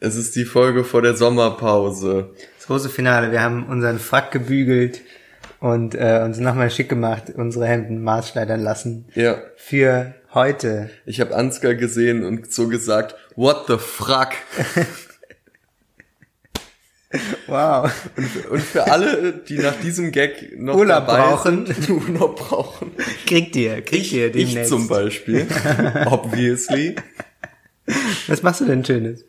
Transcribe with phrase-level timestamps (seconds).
[0.00, 2.30] Es ist die Folge vor der Sommerpause.
[2.56, 3.32] Das große Finale.
[3.32, 5.00] Wir haben unseren Frack gebügelt
[5.60, 9.06] und äh, uns nochmal schick gemacht, unsere Hemden maßschneidern lassen.
[9.14, 9.42] Ja.
[9.56, 10.90] Für heute.
[11.04, 14.28] Ich habe Ansgar gesehen und so gesagt, what the fuck?
[17.46, 17.90] Wow.
[18.18, 21.64] Und, und für alle, die nach diesem Gag noch Urlaub brauchen.
[21.64, 22.92] sind, Urlaub brauchen.
[23.26, 24.68] Kriegt ihr, kriegt ihr Ich demnächst.
[24.68, 25.46] zum Beispiel.
[26.04, 26.96] Obviously.
[28.26, 29.24] Was machst du denn Schönes?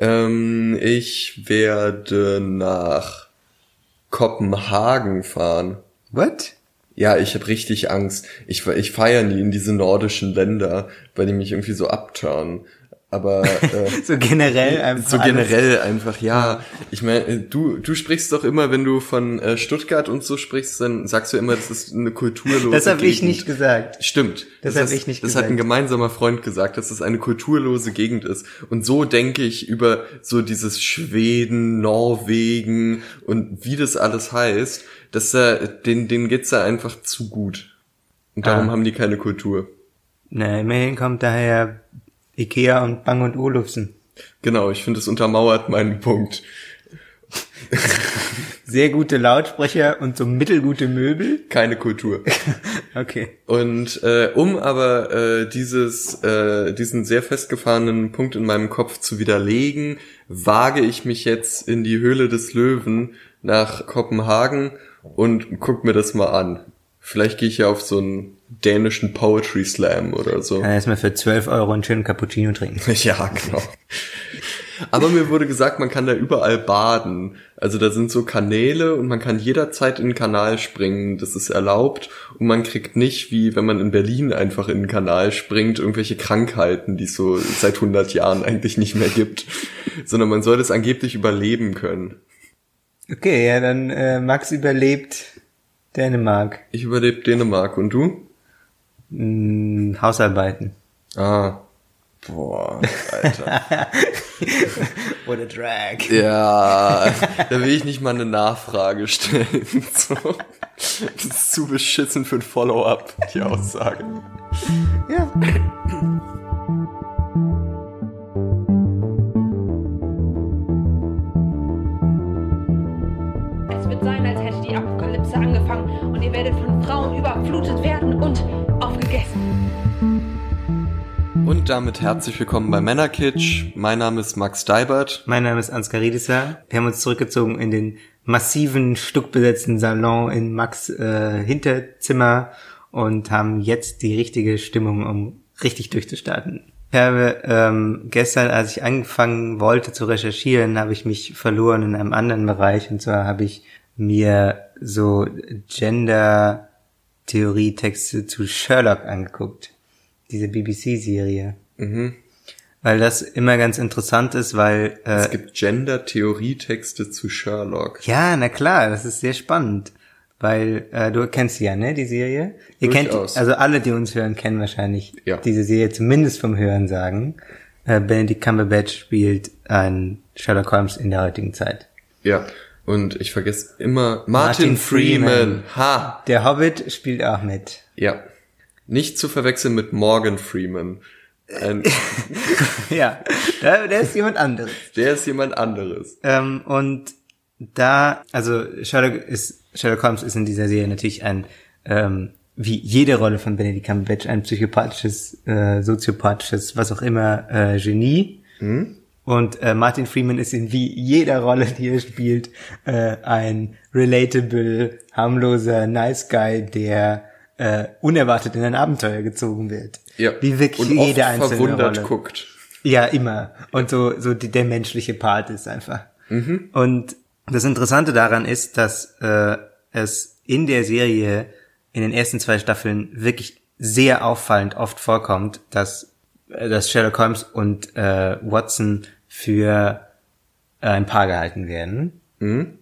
[0.00, 3.28] Ähm, ich werde nach
[4.08, 5.76] Kopenhagen fahren.
[6.10, 6.54] What?
[6.96, 8.26] Ja, ich habe richtig Angst.
[8.46, 12.62] Ich, ich feiere nie in diese nordischen Länder, weil die mich irgendwie so abturnen.
[13.12, 15.26] Aber äh, So generell einfach so alles.
[15.48, 16.60] generell einfach, ja.
[16.92, 20.80] Ich meine, du, du sprichst doch immer, wenn du von äh, Stuttgart und so sprichst,
[20.80, 24.04] dann sagst du immer, das ist eine kulturlose Das habe ich nicht gesagt.
[24.04, 24.46] Stimmt.
[24.62, 25.58] Das das hab hast- ich nicht Das hat ein gesagt.
[25.58, 28.46] gemeinsamer Freund gesagt, dass es eine kulturlose Gegend ist.
[28.70, 35.32] Und so denke ich über so dieses Schweden, Norwegen und wie das alles heißt, dass
[35.32, 37.74] da, denen, denen geht's da einfach zu gut.
[38.36, 38.72] Und darum Ah.
[38.72, 39.66] haben die keine Kultur.
[40.30, 41.80] Na, immerhin kommt daher
[42.40, 43.94] Ikea und Bang und Olufsen.
[44.42, 46.42] Genau, ich finde, es untermauert meinen Punkt.
[48.64, 51.40] Sehr gute Lautsprecher und so mittelgute Möbel.
[51.48, 52.24] Keine Kultur.
[52.92, 53.38] Okay.
[53.46, 59.20] Und äh, um aber äh, dieses, äh, diesen sehr festgefahrenen Punkt in meinem Kopf zu
[59.20, 64.72] widerlegen, wage ich mich jetzt in die Höhle des Löwen nach Kopenhagen
[65.14, 66.64] und guck mir das mal an.
[66.98, 70.60] Vielleicht gehe ich ja auf so einen dänischen Poetry Slam oder so.
[70.60, 72.80] Kann erstmal für 12 Euro einen schönen Cappuccino trinken.
[73.00, 73.62] Ja, genau.
[74.90, 77.36] Aber mir wurde gesagt, man kann da überall baden.
[77.56, 81.18] Also da sind so Kanäle und man kann jederzeit in den Kanal springen.
[81.18, 82.08] Das ist erlaubt.
[82.38, 86.16] Und man kriegt nicht, wie wenn man in Berlin einfach in den Kanal springt, irgendwelche
[86.16, 89.44] Krankheiten, die es so seit 100 Jahren eigentlich nicht mehr gibt.
[90.06, 92.16] Sondern man soll das angeblich überleben können.
[93.10, 95.40] Okay, ja, dann äh, Max überlebt
[95.96, 96.60] Dänemark.
[96.70, 97.76] Ich überlebe Dänemark.
[97.76, 98.29] Und du?
[99.10, 100.72] Hm, Hausarbeiten.
[101.16, 101.58] Ah.
[102.28, 102.80] Boah,
[103.22, 103.88] Alter.
[105.26, 106.02] Oder Drag.
[106.10, 107.06] Ja,
[107.48, 109.46] da will ich nicht mal eine Nachfrage stellen.
[109.92, 110.14] So.
[110.76, 114.02] Das ist zu beschissen für ein Follow-up, die Aussage.
[115.10, 115.30] Ja.
[123.78, 128.20] Es wird sein, als hätte die Apokalypse angefangen und ihr werdet von Frauen überflutet werden
[128.20, 128.44] und
[128.82, 129.70] aufgegessen.
[131.46, 133.66] Und damit herzlich willkommen bei Männerkitsch.
[133.76, 135.22] Mein Name ist Max Deibert.
[135.24, 136.64] Mein Name ist Ansgar Riedesser.
[136.68, 142.50] Wir haben uns zurückgezogen in den massiven, stuckbesetzten Salon in Max äh, Hinterzimmer
[142.90, 146.72] und haben jetzt die richtige Stimmung, um richtig durchzustarten.
[146.90, 151.94] Ich habe ähm, gestern, als ich angefangen wollte zu recherchieren, habe ich mich verloren in
[151.94, 152.90] einem anderen Bereich.
[152.90, 153.62] Und zwar habe ich
[153.96, 155.26] mir so
[157.30, 159.70] Gender-Theorie-Texte zu Sherlock angeguckt.
[160.30, 161.54] Diese BBC-Serie.
[162.82, 168.06] Weil das immer ganz interessant ist, weil äh, Es gibt Gender-Theorie-Texte zu Sherlock.
[168.06, 169.92] ja, na klar, das ist sehr spannend.
[170.42, 172.54] Weil äh, du kennst sie ja, ne, die Serie?
[172.78, 173.36] Ihr kennt, Durchaus.
[173.36, 175.36] also alle, die uns hören, kennen wahrscheinlich Ja.
[175.36, 177.34] diese Serie, zumindest vom Hören sagen.
[177.84, 181.88] Äh, Benedict Cumberbatch spielt einen Sherlock Holmes in der heutigen Zeit.
[182.22, 182.46] Ja.
[182.90, 185.28] Und ich vergesse immer Martin, Martin Freeman.
[185.28, 185.62] Freeman.
[185.76, 186.24] Ha.
[186.26, 187.84] Der Hobbit spielt auch mit.
[187.94, 188.24] Ja.
[188.88, 191.00] Nicht zu verwechseln mit Morgan Freeman.
[191.60, 191.84] Ein,
[192.90, 193.22] ja,
[193.62, 194.72] da, der ist jemand anderes.
[194.96, 196.18] der ist jemand anderes.
[196.24, 197.12] Ähm, und
[197.60, 201.46] da, also Sherlock ist, Sherlock Holmes ist in dieser Serie natürlich ein,
[201.84, 207.78] ähm, wie jede Rolle von Benedict Cumberbatch, ein psychopathisches, äh, soziopathisches, was auch immer, äh,
[207.78, 208.42] Genie.
[209.30, 212.50] Und äh, Martin Freeman ist in wie jeder Rolle, die er spielt,
[212.84, 217.22] äh, ein relatable, harmloser, nice guy, der
[217.56, 220.00] äh, unerwartet in ein Abenteuer gezogen wird.
[220.16, 220.32] Ja.
[220.40, 222.08] Wie wirklich Und jede oft einzelne verwundert Rolle.
[222.08, 222.48] guckt.
[222.82, 223.52] Ja, immer.
[223.70, 226.06] Und so, so die, der menschliche Part ist einfach.
[226.72, 227.14] Und
[227.46, 229.58] das Interessante daran ist, dass äh,
[229.92, 231.46] es in der Serie
[231.92, 236.16] in den ersten zwei Staffeln wirklich sehr auffallend oft vorkommt, dass,
[236.48, 239.06] äh, dass Sherlock Holmes und äh, Watson
[239.40, 240.06] für
[240.80, 242.20] äh, ein Paar gehalten werden.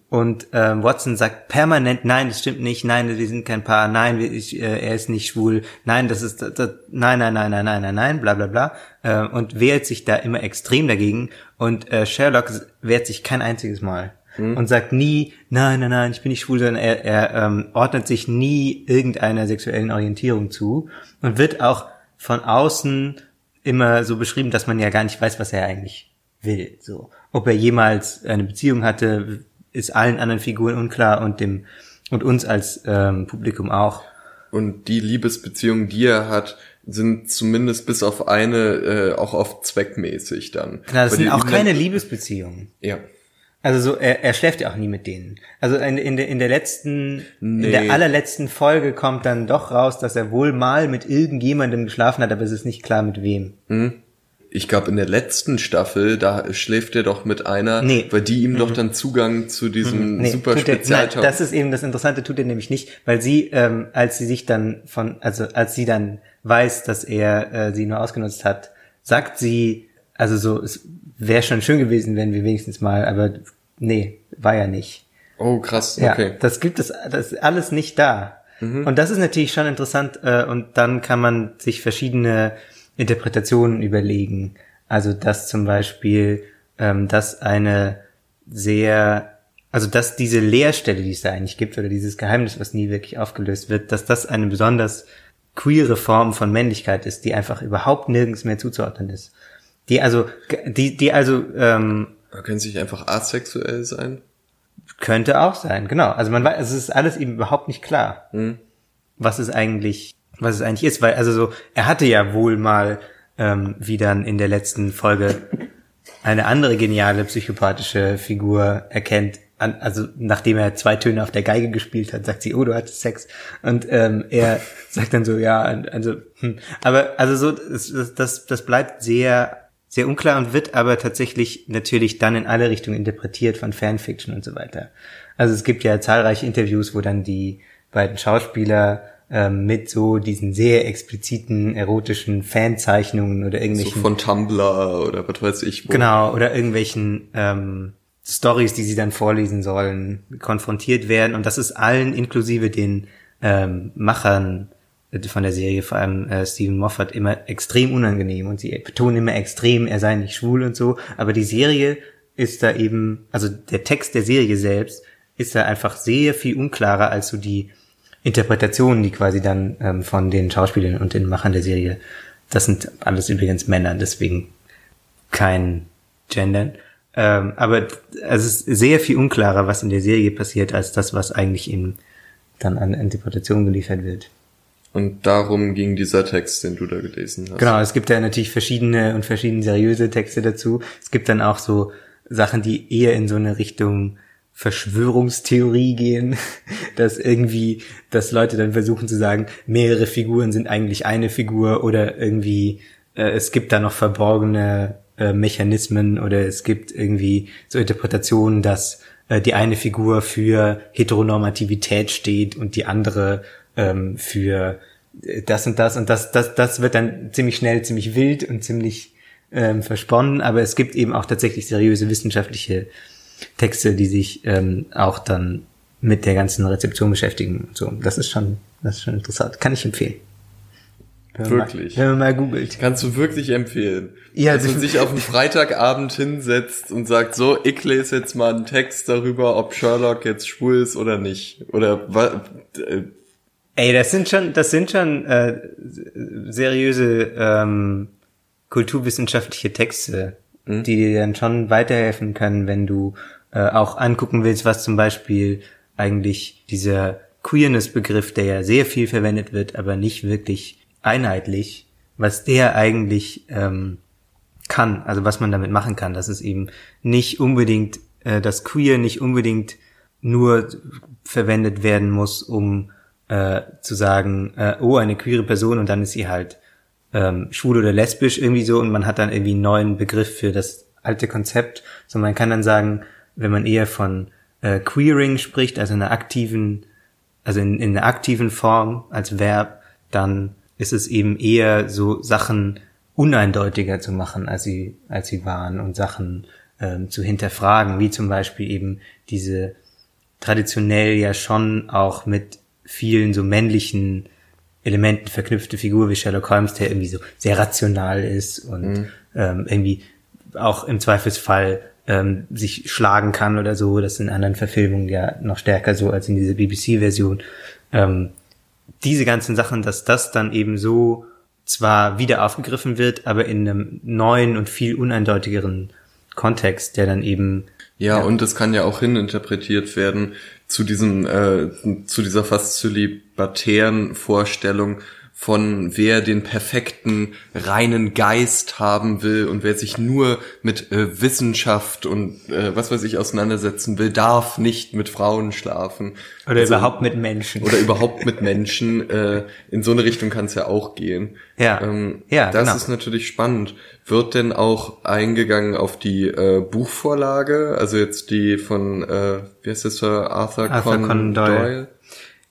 [0.09, 4.19] Und ähm, Watson sagt permanent, nein, das stimmt nicht, nein, wir sind kein Paar, nein,
[4.19, 7.65] ich, äh, er ist nicht schwul, nein, das ist, das, das, nein, nein, nein, nein,
[7.65, 8.73] nein, nein, nein, bla bla bla.
[9.03, 11.29] Äh, und wehrt sich da immer extrem dagegen.
[11.57, 12.51] Und äh, Sherlock
[12.81, 14.13] wehrt sich kein einziges Mal.
[14.55, 18.07] Und sagt nie, nein, nein, nein, ich bin nicht schwul, sondern er, er ähm, ordnet
[18.07, 20.89] sich nie irgendeiner sexuellen Orientierung zu
[21.21, 23.19] und wird auch von außen
[23.63, 26.08] immer so beschrieben, dass man ja gar nicht weiß, was er eigentlich
[26.41, 26.77] will.
[26.81, 31.65] So, ob er jemals eine Beziehung hatte, ist allen anderen Figuren unklar und dem
[32.09, 34.03] und uns als ähm, Publikum auch.
[34.51, 36.57] Und die Liebesbeziehungen, die er hat,
[36.87, 40.81] sind zumindest bis auf eine äh, auch oft zweckmäßig dann.
[40.83, 42.71] Klar, das Weil sind auch keine Liebesbeziehungen.
[42.81, 42.97] Ja.
[43.61, 45.35] Also so, er, er schläft ja auch nie mit denen.
[45.59, 47.71] Also in, in, der, in der letzten, in Nee.
[47.71, 52.31] der allerletzten Folge kommt dann doch raus, dass er wohl mal mit irgendjemandem geschlafen hat,
[52.31, 53.53] aber es ist nicht klar mit wem.
[54.51, 58.05] Ich glaube, in der letzten Staffel, da schläft er doch mit einer, Nee.
[58.07, 58.11] Mhm.
[58.11, 61.21] weil die ihm doch dann Zugang zu diesem Nee, super er, Spezialtausch.
[61.23, 64.45] das ist eben das Interessante, tut er nämlich nicht, weil sie, ähm, als sie sich
[64.47, 68.71] dann von, also als sie dann weiß, dass er äh, sie nur ausgenutzt hat,
[69.03, 70.81] sagt sie, also so, es
[71.17, 73.31] wäre schon schön gewesen, wenn wir wenigstens mal, aber
[73.77, 75.05] nee, war ja nicht.
[75.37, 76.33] Oh, krass, Ja, okay.
[76.39, 78.35] das gibt es, das ist alles nicht da.
[78.61, 82.51] Und das ist natürlich schon interessant äh, und dann kann man sich verschiedene
[82.99, 84.55] Interpretationen überlegen.
[84.89, 86.43] Also dass zum Beispiel,
[86.77, 88.01] ähm, dass eine
[88.49, 89.37] sehr,
[89.71, 93.17] also dass diese Leerstelle, die es da eigentlich gibt, oder dieses Geheimnis, was nie wirklich
[93.17, 95.05] aufgelöst wird, dass das eine besonders
[95.55, 99.31] queere Form von Männlichkeit ist, die einfach überhaupt nirgends mehr zuzuordnen ist.
[99.87, 100.25] Die also,
[100.65, 104.21] die, die also ähm, Man kann sich einfach asexuell sein.
[104.99, 106.11] könnte auch sein, genau.
[106.11, 108.29] Also man weiß, es ist alles eben überhaupt nicht klar,
[109.17, 112.99] was es eigentlich, was es eigentlich ist, weil also so, er hatte ja wohl mal,
[113.37, 115.35] ähm, wie dann in der letzten Folge
[116.23, 121.69] eine andere geniale psychopathische Figur erkennt, an, also nachdem er zwei Töne auf der Geige
[121.69, 123.27] gespielt hat, sagt sie, oh, du hattest Sex.
[123.61, 126.59] Und ähm, er sagt dann so, ja, also, hm.
[126.83, 132.19] aber also so, das, das- das, bleibt sehr, sehr unklar und wird aber tatsächlich natürlich
[132.19, 134.89] dann in alle Richtungen interpretiert von Fanfiction und so weiter.
[135.37, 137.59] Also es gibt ja zahlreiche Interviews, wo dann die
[137.91, 145.07] beiden Schauspieler ähm, mit so diesen sehr expliziten erotischen Fanzeichnungen oder So irgendwelchen von Tumblr
[145.07, 145.91] oder was weiß ich wo.
[145.91, 147.93] Genau, oder irgendwelchen ähm,
[148.27, 151.35] Stories, die sie dann vorlesen sollen, konfrontiert werden.
[151.35, 153.07] Und das ist allen, inklusive den
[153.41, 154.69] ähm, Machern
[155.11, 158.47] äh, von der Serie, vor allem äh, Stephen Moffat, immer extrem unangenehm.
[158.47, 160.97] Und sie betonen immer extrem, er sei nicht schwul und so.
[161.17, 161.97] Aber die Serie
[162.35, 165.03] ist da eben, also der Text der Serie selbst
[165.37, 167.71] ist da einfach sehr viel unklarer als so die
[168.23, 171.97] Interpretationen, die quasi dann ähm, von den Schauspielern und den Machern der Serie,
[172.49, 174.49] das sind alles übrigens Männer, deswegen
[175.31, 175.85] kein
[176.29, 176.73] Gendern.
[177.15, 177.87] Ähm, aber
[178.27, 181.97] es ist sehr viel unklarer, was in der Serie passiert, als das, was eigentlich eben
[182.59, 184.29] dann an Interpretation geliefert wird.
[184.91, 187.59] Und darum ging dieser Text, den du da gelesen hast.
[187.59, 190.81] Genau, es gibt ja natürlich verschiedene und verschieden seriöse Texte dazu.
[191.01, 191.91] Es gibt dann auch so
[192.27, 194.17] Sachen, die eher in so eine Richtung
[194.53, 196.35] Verschwörungstheorie gehen,
[196.95, 202.17] dass irgendwie, dass Leute dann versuchen zu sagen, mehrere Figuren sind eigentlich eine Figur oder
[202.17, 202.81] irgendwie
[203.15, 209.01] äh, es gibt da noch verborgene äh, Mechanismen oder es gibt irgendwie so Interpretationen, dass
[209.27, 213.43] äh, die eine Figur für Heteronormativität steht und die andere
[213.75, 214.79] ähm, für
[215.23, 218.63] äh, das und das und das, das, das wird dann ziemlich schnell ziemlich wild und
[218.63, 219.13] ziemlich
[219.51, 222.87] ähm, versponnen, aber es gibt eben auch tatsächlich seriöse wissenschaftliche
[223.57, 225.63] Texte, die sich ähm, auch dann
[226.01, 227.91] mit der ganzen Rezeption beschäftigen und so.
[228.01, 229.59] Das ist schon, das ist schon interessant.
[229.59, 230.15] Kann ich empfehlen.
[231.33, 231.95] Wenn man Wirklich?
[231.97, 232.79] Mal, wenn man mal googelt.
[232.79, 234.09] Kannst du wirklich empfehlen.
[234.33, 238.53] Ja, dass man sich auf einen Freitagabend hinsetzt und sagt, so, ich lese jetzt mal
[238.53, 241.65] einen Text darüber, ob Sherlock jetzt schwul ist oder nicht.
[241.71, 242.43] Oder wa-
[242.77, 243.03] äh,
[243.75, 245.61] Ey, das sind schon, das sind schon äh,
[246.49, 248.09] seriöse ähm,
[248.69, 253.13] kulturwissenschaftliche Texte, die dir dann schon weiterhelfen können, wenn du
[253.51, 255.61] äh, auch angucken willst, was zum Beispiel
[255.97, 261.87] eigentlich dieser Queerness-Begriff, der ja sehr viel verwendet wird, aber nicht wirklich einheitlich,
[262.17, 263.97] was der eigentlich ähm,
[264.67, 266.69] kann, also was man damit machen kann, dass es eben
[267.01, 269.77] nicht unbedingt, äh, das Queer nicht unbedingt
[270.21, 270.69] nur
[271.23, 272.91] verwendet werden muss, um
[273.29, 276.57] äh, zu sagen, äh, oh, eine queere Person und dann ist sie halt
[277.13, 280.51] ähm, schwul oder lesbisch irgendwie so und man hat dann irgendwie einen neuen Begriff für
[280.51, 283.01] das alte Konzept, sondern man kann dann sagen,
[283.35, 284.27] wenn man eher von
[284.61, 286.85] äh, Queering spricht, also einer aktiven,
[287.43, 292.79] also in, in einer aktiven Form als Verb, dann ist es eben eher so Sachen
[293.15, 296.47] uneindeutiger zu machen, als sie, als sie waren und Sachen
[296.79, 299.75] ähm, zu hinterfragen, wie zum Beispiel eben diese
[300.39, 304.29] traditionell ja schon auch mit vielen so männlichen
[304.89, 310.03] Elementen verknüpfte Figur wie Sherlock Holmes, der irgendwie so sehr rational ist und ähm, irgendwie
[310.55, 314.01] auch im Zweifelsfall ähm, sich schlagen kann oder so.
[314.01, 317.41] Das ist in anderen Verfilmungen ja noch stärker so als in dieser BBC-Version.
[317.93, 318.31] Ähm,
[319.03, 321.25] diese ganzen Sachen, dass das dann eben so
[321.65, 325.91] zwar wieder aufgegriffen wird, aber in einem neuen und viel uneindeutigeren
[326.35, 327.65] Kontext, der dann eben
[327.99, 330.33] Ja, und es kann ja auch hininterpretiert werden
[330.67, 334.99] zu diesem, äh, zu dieser fast zölibatären Vorstellung
[335.33, 342.05] von wer den perfekten reinen Geist haben will und wer sich nur mit äh, Wissenschaft
[342.05, 346.15] und äh, was weiß ich auseinandersetzen will, darf nicht mit Frauen schlafen.
[346.45, 347.63] oder Also- überhaupt mit Menschen.
[347.63, 349.09] oder überhaupt mit Menschen.
[349.09, 351.37] Äh, in so eine Richtung kann es ja auch gehen.
[351.57, 351.81] Ja.
[351.81, 352.75] ähm, Ja, das genau.
[352.75, 353.75] ist natürlich spannend.
[354.09, 359.85] Wird denn auch eingegangen auf die äh, Buchvorlage, also jetzt die von, äh, wie heißt
[359.85, 361.57] das, Sir Arthur, Arthur Conan, Conan Doyle.
[361.57, 361.87] Doyle?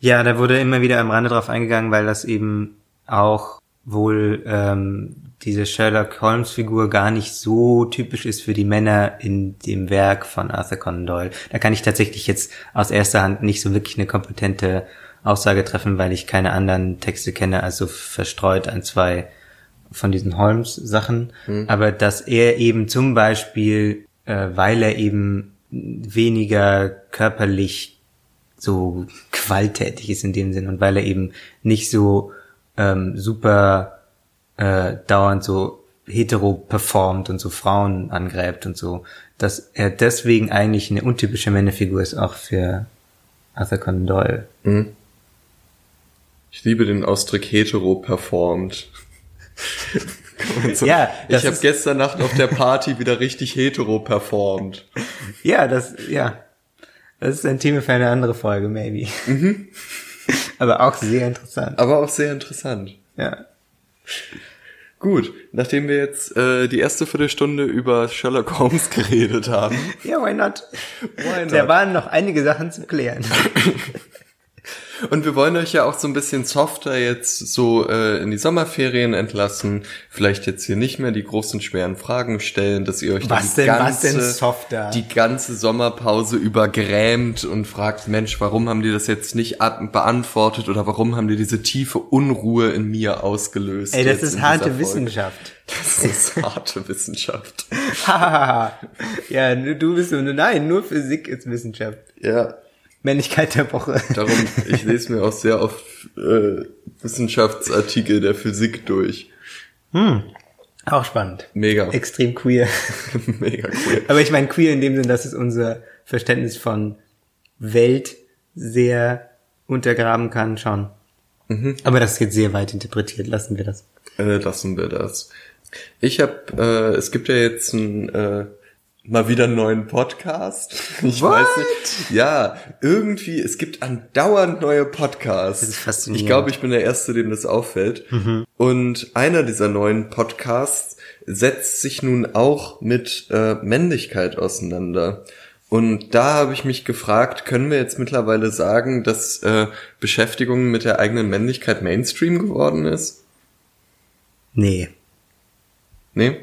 [0.00, 5.16] Ja, da wurde immer wieder am Rande drauf eingegangen, weil das eben auch wohl ähm,
[5.42, 10.26] diese Sherlock Holmes Figur gar nicht so typisch ist für die Männer in dem Werk
[10.26, 11.30] von Arthur Conan Doyle.
[11.50, 14.86] Da kann ich tatsächlich jetzt aus erster Hand nicht so wirklich eine kompetente
[15.24, 19.28] Aussage treffen, weil ich keine anderen Texte kenne, also verstreut ein, zwei
[19.90, 21.32] von diesen Holmes-Sachen.
[21.68, 27.98] Aber dass er eben zum Beispiel, äh, weil er eben weniger körperlich
[28.56, 32.32] so gewalttätig ist in dem Sinn und weil er eben nicht so
[32.76, 33.98] ähm, super
[34.56, 39.04] äh, dauernd so hetero performt und so Frauen angräbt und so,
[39.36, 42.86] dass er deswegen eigentlich eine untypische Männerfigur ist, auch für
[43.54, 44.48] Arthur Conan Doyle.
[46.50, 48.88] Ich liebe den Ausdruck hetero performt.
[50.74, 54.86] So, Ja, ich habe gestern Nacht auf der Party wieder richtig hetero performt.
[55.42, 56.44] Ja, das, ja.
[57.20, 59.08] Das ist ein Thema für eine andere Folge, maybe.
[60.58, 61.78] Aber auch sehr interessant.
[61.78, 62.94] Aber auch sehr interessant.
[63.16, 63.46] Ja.
[65.00, 70.34] Gut, nachdem wir jetzt äh, die erste Viertelstunde über Sherlock Holmes geredet haben, Ja, why
[70.34, 70.64] not?
[71.16, 71.52] Why not?
[71.52, 73.24] Da waren noch einige Sachen zu klären.
[75.10, 78.38] Und wir wollen euch ja auch so ein bisschen softer jetzt so äh, in die
[78.38, 79.82] Sommerferien entlassen.
[80.10, 83.62] Vielleicht jetzt hier nicht mehr die großen schweren Fragen stellen, dass ihr euch Was die
[83.62, 84.36] denn- ganze,
[84.94, 90.68] die ganze Sommerpause über grämt und fragt, Mensch, warum haben die das jetzt nicht beantwortet
[90.68, 93.94] oder warum haben die diese tiefe Unruhe in mir ausgelöst?
[93.94, 94.78] Ey, das ist harte?
[94.78, 95.52] Wissenschaft.
[95.66, 97.66] Das ist harte Wissenschaft.
[99.28, 101.98] Ja, du du bist so, nein, nur Physik ist Wissenschaft.
[102.20, 102.54] Ja,
[103.08, 104.00] Männlichkeit der Woche.
[104.14, 104.32] darum,
[104.66, 105.82] ich lese mir auch sehr oft
[106.16, 106.64] äh,
[107.02, 109.30] Wissenschaftsartikel der Physik durch.
[110.84, 111.48] Auch spannend.
[111.54, 111.90] Mega.
[111.90, 112.68] Extrem queer.
[113.40, 114.02] Mega cool.
[114.08, 116.96] Aber ich meine queer in dem Sinn, dass es unser Verständnis von
[117.58, 118.16] Welt
[118.54, 119.30] sehr
[119.66, 120.90] untergraben kann, schon.
[121.84, 123.84] Aber das ist jetzt sehr weit interpretiert, lassen wir das.
[124.18, 125.30] Äh, lassen wir das.
[126.00, 128.46] Ich habe, äh, es gibt ja jetzt ein, äh,
[129.08, 130.74] mal wieder einen neuen Podcast.
[131.02, 131.32] Ich What?
[131.32, 132.10] weiß nicht.
[132.10, 135.60] Ja, irgendwie, es gibt andauernd neue Podcasts.
[135.60, 136.20] Das ist faszinierend.
[136.20, 138.04] Ich glaube, ich bin der Erste, dem das auffällt.
[138.56, 140.96] Und einer dieser neuen Podcasts
[141.26, 145.24] setzt sich nun auch mit äh, Männlichkeit auseinander.
[145.70, 149.66] Und da habe ich mich gefragt, können wir jetzt mittlerweile sagen, dass äh,
[150.00, 153.24] Beschäftigung mit der eigenen Männlichkeit Mainstream geworden ist?
[154.54, 154.88] Nee.
[156.14, 156.38] Nee?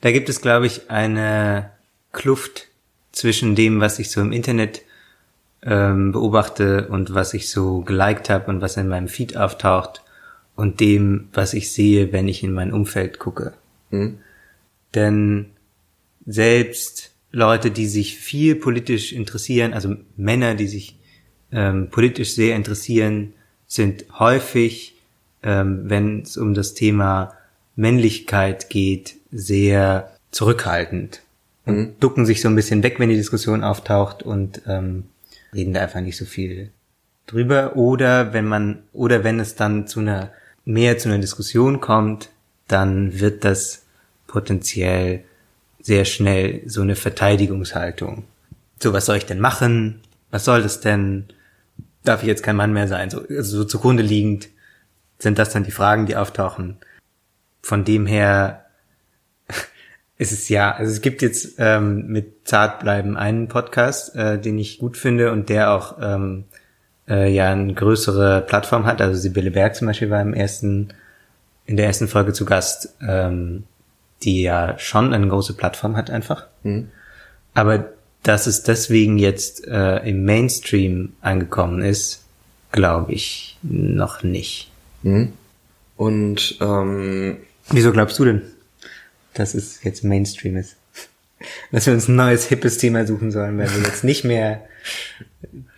[0.00, 1.70] Da gibt es, glaube ich, eine
[2.12, 2.68] Kluft
[3.12, 4.82] zwischen dem, was ich so im Internet
[5.62, 10.02] ähm, beobachte und was ich so geliked habe und was in meinem Feed auftaucht
[10.54, 13.54] und dem, was ich sehe, wenn ich in mein Umfeld gucke.
[13.90, 14.18] Hm?
[14.94, 15.46] Denn
[16.26, 20.96] selbst Leute, die sich viel politisch interessieren, also Männer, die sich
[21.52, 23.34] ähm, politisch sehr interessieren,
[23.66, 24.94] sind häufig,
[25.42, 27.34] ähm, wenn es um das Thema
[27.76, 31.22] Männlichkeit geht, sehr zurückhaltend
[31.66, 35.04] und ducken sich so ein bisschen weg, wenn die Diskussion auftaucht und ähm,
[35.54, 36.70] reden da einfach nicht so viel
[37.26, 37.76] drüber.
[37.76, 40.30] Oder wenn man, oder wenn es dann zu einer
[40.64, 42.30] mehr zu einer Diskussion kommt,
[42.66, 43.84] dann wird das
[44.26, 45.24] potenziell
[45.80, 48.24] sehr schnell so eine Verteidigungshaltung.
[48.80, 50.00] So, was soll ich denn machen?
[50.30, 51.24] Was soll das denn?
[52.04, 53.10] Darf ich jetzt kein Mann mehr sein?
[53.10, 54.48] So, also so zugrunde liegend
[55.18, 56.76] sind das dann die Fragen, die auftauchen.
[57.62, 58.66] Von dem her
[60.18, 64.78] ist es ja, also es gibt jetzt ähm, mit Zartbleiben einen Podcast, äh, den ich
[64.78, 66.44] gut finde und der auch ähm,
[67.08, 69.00] äh, ja eine größere Plattform hat.
[69.00, 70.88] Also Sibylle Berg zum Beispiel war im ersten,
[71.66, 73.64] in der ersten Folge zu Gast, ähm,
[74.24, 76.46] die ja schon eine große Plattform hat einfach.
[77.54, 77.92] Aber
[78.24, 82.24] dass es deswegen jetzt äh, im Mainstream angekommen ist,
[82.72, 84.70] glaube ich noch nicht.
[85.96, 87.36] Und ähm,
[87.70, 88.42] Wieso glaubst du denn,
[89.38, 90.76] dass es jetzt Mainstream ist?
[91.70, 94.64] Dass wir uns ein neues, hippes Thema suchen sollen, weil wir jetzt nicht mehr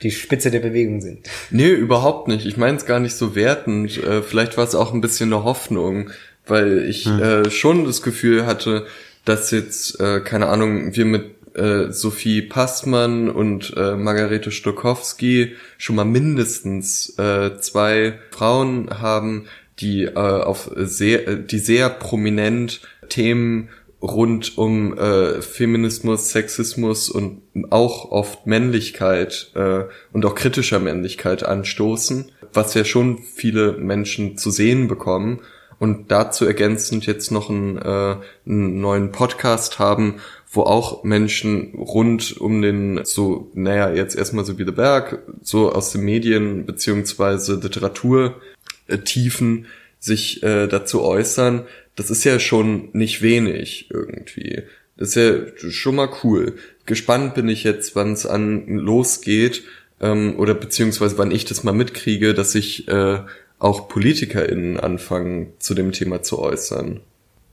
[0.03, 1.29] die Spitze der Bewegung sind.
[1.51, 2.47] nee, überhaupt nicht.
[2.47, 4.03] Ich meine es gar nicht so wertend.
[4.03, 6.11] Äh, vielleicht war es auch ein bisschen eine Hoffnung,
[6.47, 8.87] weil ich äh, schon das Gefühl hatte,
[9.25, 15.97] dass jetzt, äh, keine Ahnung, wir mit äh, Sophie Passmann und äh, Margarete Stokowski schon
[15.97, 19.47] mal mindestens äh, zwei Frauen haben,
[19.81, 23.69] die äh, auf sehr, äh, die sehr prominent Themen
[24.03, 32.33] rund um äh, Feminismus, Sexismus und auch oft Männlichkeit äh, und auch kritischer Männlichkeit anstoßen,
[32.53, 35.41] was ja schon viele Menschen zu sehen bekommen.
[35.79, 40.17] Und dazu ergänzend jetzt noch einen, äh, einen neuen Podcast haben,
[40.53, 45.73] wo auch Menschen rund um den, so, naja, jetzt erstmal so wie The Berg, so
[45.73, 49.67] aus den Medien beziehungsweise Literaturtiefen
[50.01, 54.63] sich äh, dazu äußern, das ist ja schon nicht wenig irgendwie.
[54.97, 56.57] Das ist ja schon mal cool.
[56.87, 59.63] Gespannt bin ich jetzt, wann es an losgeht
[60.01, 63.21] ähm, oder beziehungsweise wann ich das mal mitkriege, dass sich äh,
[63.59, 67.01] auch PolitikerInnen anfangen, zu dem Thema zu äußern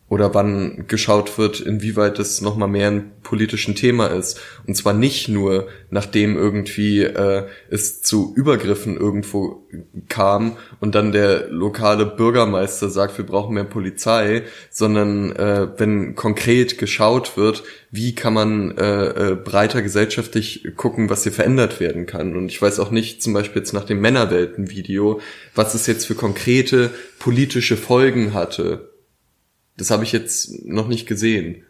[0.10, 4.40] oder wann geschaut wird, inwieweit es nochmal mehr ein politischen Thema ist.
[4.66, 9.68] Und zwar nicht nur, nachdem irgendwie äh, es zu Übergriffen irgendwo
[10.08, 16.78] kam und dann der lokale Bürgermeister sagt, wir brauchen mehr Polizei, sondern äh, wenn konkret
[16.78, 22.38] geschaut wird, wie kann man äh, äh, breiter gesellschaftlich gucken, was hier verändert werden kann.
[22.38, 25.20] Und ich weiß auch nicht, zum Beispiel jetzt nach dem Männerwelten-Video,
[25.54, 28.97] was es jetzt für konkrete politische Folgen hatte
[29.78, 31.64] das habe ich jetzt noch nicht gesehen.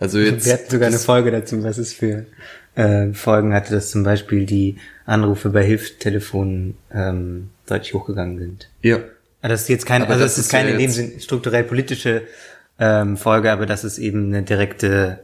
[0.00, 0.46] Also jetzt.
[0.46, 2.26] Wir hatten sogar eine Folge dazu, was es für
[2.74, 8.70] äh, Folgen hatte, dass zum Beispiel die Anrufe bei Hilftelefonen ähm, deutlich hochgegangen sind.
[8.82, 8.98] Ja.
[9.40, 11.20] Aber das ist jetzt keine, Aber also das das ist keine ja in dem Sinn
[11.20, 12.22] strukturell politische
[12.78, 15.20] ähm, Folge, aber das ist eben eine direkte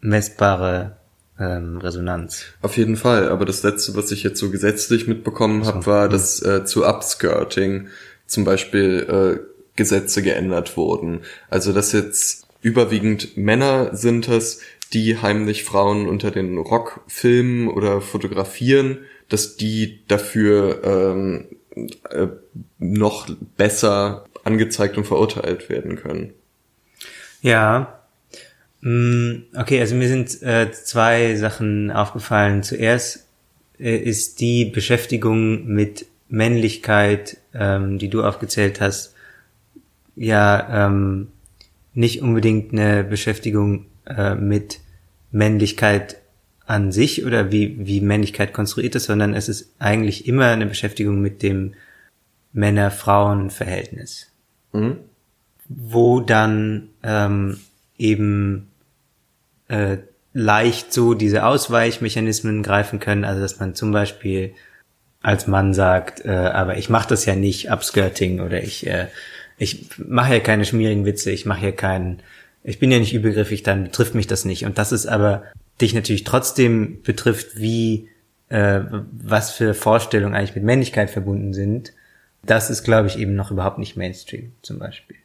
[0.00, 0.96] messbare
[1.38, 2.44] ähm, Resonanz.
[2.62, 6.42] Auf jeden Fall, aber das letzte, was ich jetzt so gesetzlich mitbekommen habe, war, dass
[6.42, 7.88] äh, zu Upskirting
[8.26, 9.06] zum Beispiel
[9.40, 11.20] äh, Gesetze geändert wurden.
[11.48, 14.60] Also dass jetzt überwiegend Männer sind es,
[14.92, 21.46] die heimlich Frauen unter den Rock filmen oder fotografieren, dass die dafür ähm,
[22.10, 22.26] äh,
[22.78, 26.34] noch besser angezeigt und verurteilt werden können.
[27.40, 28.00] Ja.
[28.80, 32.62] Mm, Okay, also mir sind äh, zwei Sachen aufgefallen.
[32.62, 33.26] Zuerst
[33.78, 39.14] äh, ist die Beschäftigung mit Männlichkeit, ähm, die du aufgezählt hast,
[40.18, 41.28] ja ähm,
[41.94, 44.80] nicht unbedingt eine Beschäftigung äh, mit
[45.30, 46.16] Männlichkeit
[46.66, 51.20] an sich oder wie, wie Männlichkeit konstruiert ist, sondern es ist eigentlich immer eine Beschäftigung
[51.20, 51.74] mit dem
[52.52, 54.30] Männer-Frauen-Verhältnis
[54.72, 54.98] Mhm.
[55.70, 57.58] wo dann ähm,
[57.96, 58.70] eben
[59.68, 59.96] äh,
[60.34, 64.52] leicht so diese Ausweichmechanismen greifen können, also dass man zum Beispiel
[65.22, 69.06] als Mann sagt, äh, aber ich mache das ja nicht Upskirting oder ich äh,
[69.58, 72.20] ich mache ja keine schmierigen Witze, ich mache ja keinen,
[72.64, 74.64] ich bin ja nicht übergriffig, dann betrifft mich das nicht.
[74.64, 75.44] Und das ist aber
[75.80, 78.08] dich natürlich trotzdem betrifft, wie
[78.48, 78.80] äh,
[79.12, 81.92] was für Vorstellungen eigentlich mit Männlichkeit verbunden sind.
[82.44, 85.16] Das ist, glaube ich, eben noch überhaupt nicht Mainstream zum Beispiel.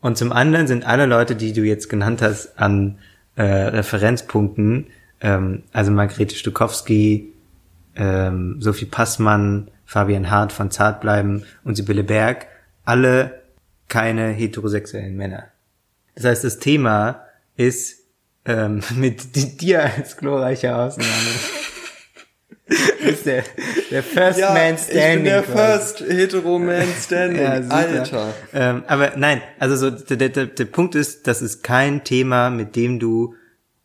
[0.00, 2.98] Und zum anderen sind alle Leute, die du jetzt genannt hast, an
[3.36, 4.86] äh, Referenzpunkten,
[5.20, 7.32] ähm, also Margrethe Stukowski,
[7.96, 12.46] ähm, Sophie Passmann, Fabian Hart von Zartbleiben und Sibylle Berg,
[12.84, 13.42] alle
[13.88, 15.44] keine heterosexuellen Männer.
[16.14, 17.24] Das heißt, das Thema
[17.56, 17.98] ist
[18.44, 21.10] ähm, mit di- dir als glorreicher Ausnahme.
[23.08, 23.44] ist der,
[23.90, 24.98] der First Man Standing.
[24.98, 25.56] ich bin der quasi.
[25.56, 27.52] First Hetero Man Standing, Ja.
[27.68, 28.34] Alter.
[28.52, 32.74] Ähm, aber nein, also so der, der, der, Punkt ist, das ist kein Thema, mit
[32.74, 33.34] dem du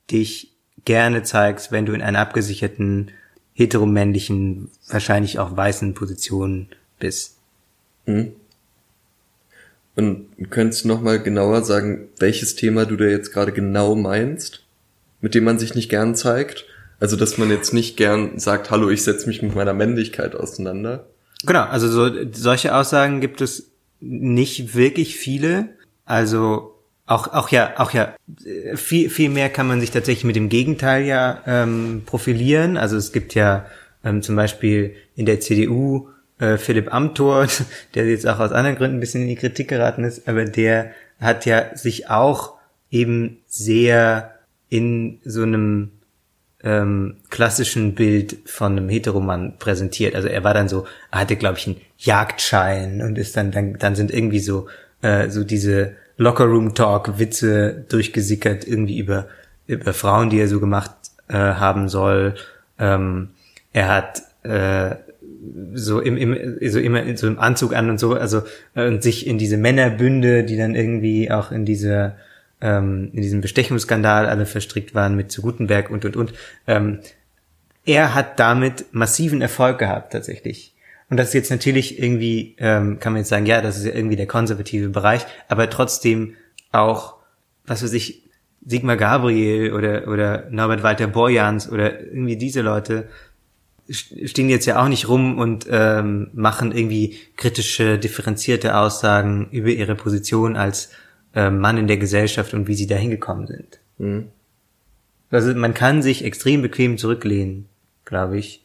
[0.09, 0.51] dich
[0.83, 3.11] gerne zeigst, wenn du in einer abgesicherten,
[3.53, 7.37] heteromännlichen, wahrscheinlich auch weißen Position bist.
[9.95, 14.63] Und könntest du noch mal genauer sagen, welches Thema du da jetzt gerade genau meinst,
[15.19, 16.65] mit dem man sich nicht gern zeigt?
[16.99, 21.07] Also, dass man jetzt nicht gern sagt, hallo, ich setze mich mit meiner Männlichkeit auseinander.
[21.43, 25.69] Genau, also so solche Aussagen gibt es nicht wirklich viele.
[26.05, 26.75] Also
[27.05, 28.15] auch auch ja auch ja
[28.75, 32.77] viel viel mehr kann man sich tatsächlich mit dem Gegenteil ja ähm, profilieren.
[32.77, 33.65] Also es gibt ja
[34.03, 36.09] ähm, zum Beispiel in der CDU
[36.41, 37.47] äh, Philipp Amthor,
[37.95, 40.91] der jetzt auch aus anderen Gründen ein bisschen in die Kritik geraten ist, aber der
[41.19, 42.55] hat ja sich auch
[42.89, 44.33] eben sehr
[44.67, 45.91] in so einem
[46.63, 50.15] ähm, klassischen Bild von einem Heteromann präsentiert.
[50.15, 53.77] Also er war dann so, er hatte glaube ich einen Jagdschein und ist dann dann
[53.77, 54.67] dann sind irgendwie so
[55.01, 59.27] äh, so diese Lockerroom Talk Witze durchgesickert irgendwie über
[59.67, 60.91] über Frauen, die er so gemacht
[61.29, 62.35] äh, haben soll.
[62.77, 63.29] Ähm,
[63.73, 64.95] er hat äh,
[65.73, 68.43] so im, im so immer in so einem Anzug an und so, also
[68.75, 72.15] äh, und sich in diese Männerbünde, die dann irgendwie auch in diese
[72.61, 76.33] ähm, in diesem Bestechungsskandal alle verstrickt waren mit zu Gutenberg und und und.
[76.67, 76.99] Ähm,
[77.85, 80.75] er hat damit massiven Erfolg gehabt tatsächlich.
[81.09, 83.93] Und das ist jetzt natürlich irgendwie, ähm, kann man jetzt sagen, ja, das ist ja
[83.93, 86.35] irgendwie der konservative Bereich, aber trotzdem
[86.71, 87.15] auch,
[87.65, 88.23] was weiß ich,
[88.65, 93.09] Sigmar Gabriel oder, oder Norbert Walter Borjans oder irgendwie diese Leute
[93.89, 99.95] stehen jetzt ja auch nicht rum und ähm, machen irgendwie kritische, differenzierte Aussagen über ihre
[99.95, 100.91] Position als
[101.35, 103.79] äh, Mann in der Gesellschaft und wie sie da hingekommen sind.
[103.97, 104.29] Mhm.
[105.29, 107.69] Also man kann sich extrem bequem zurücklehnen,
[108.05, 108.63] glaube ich,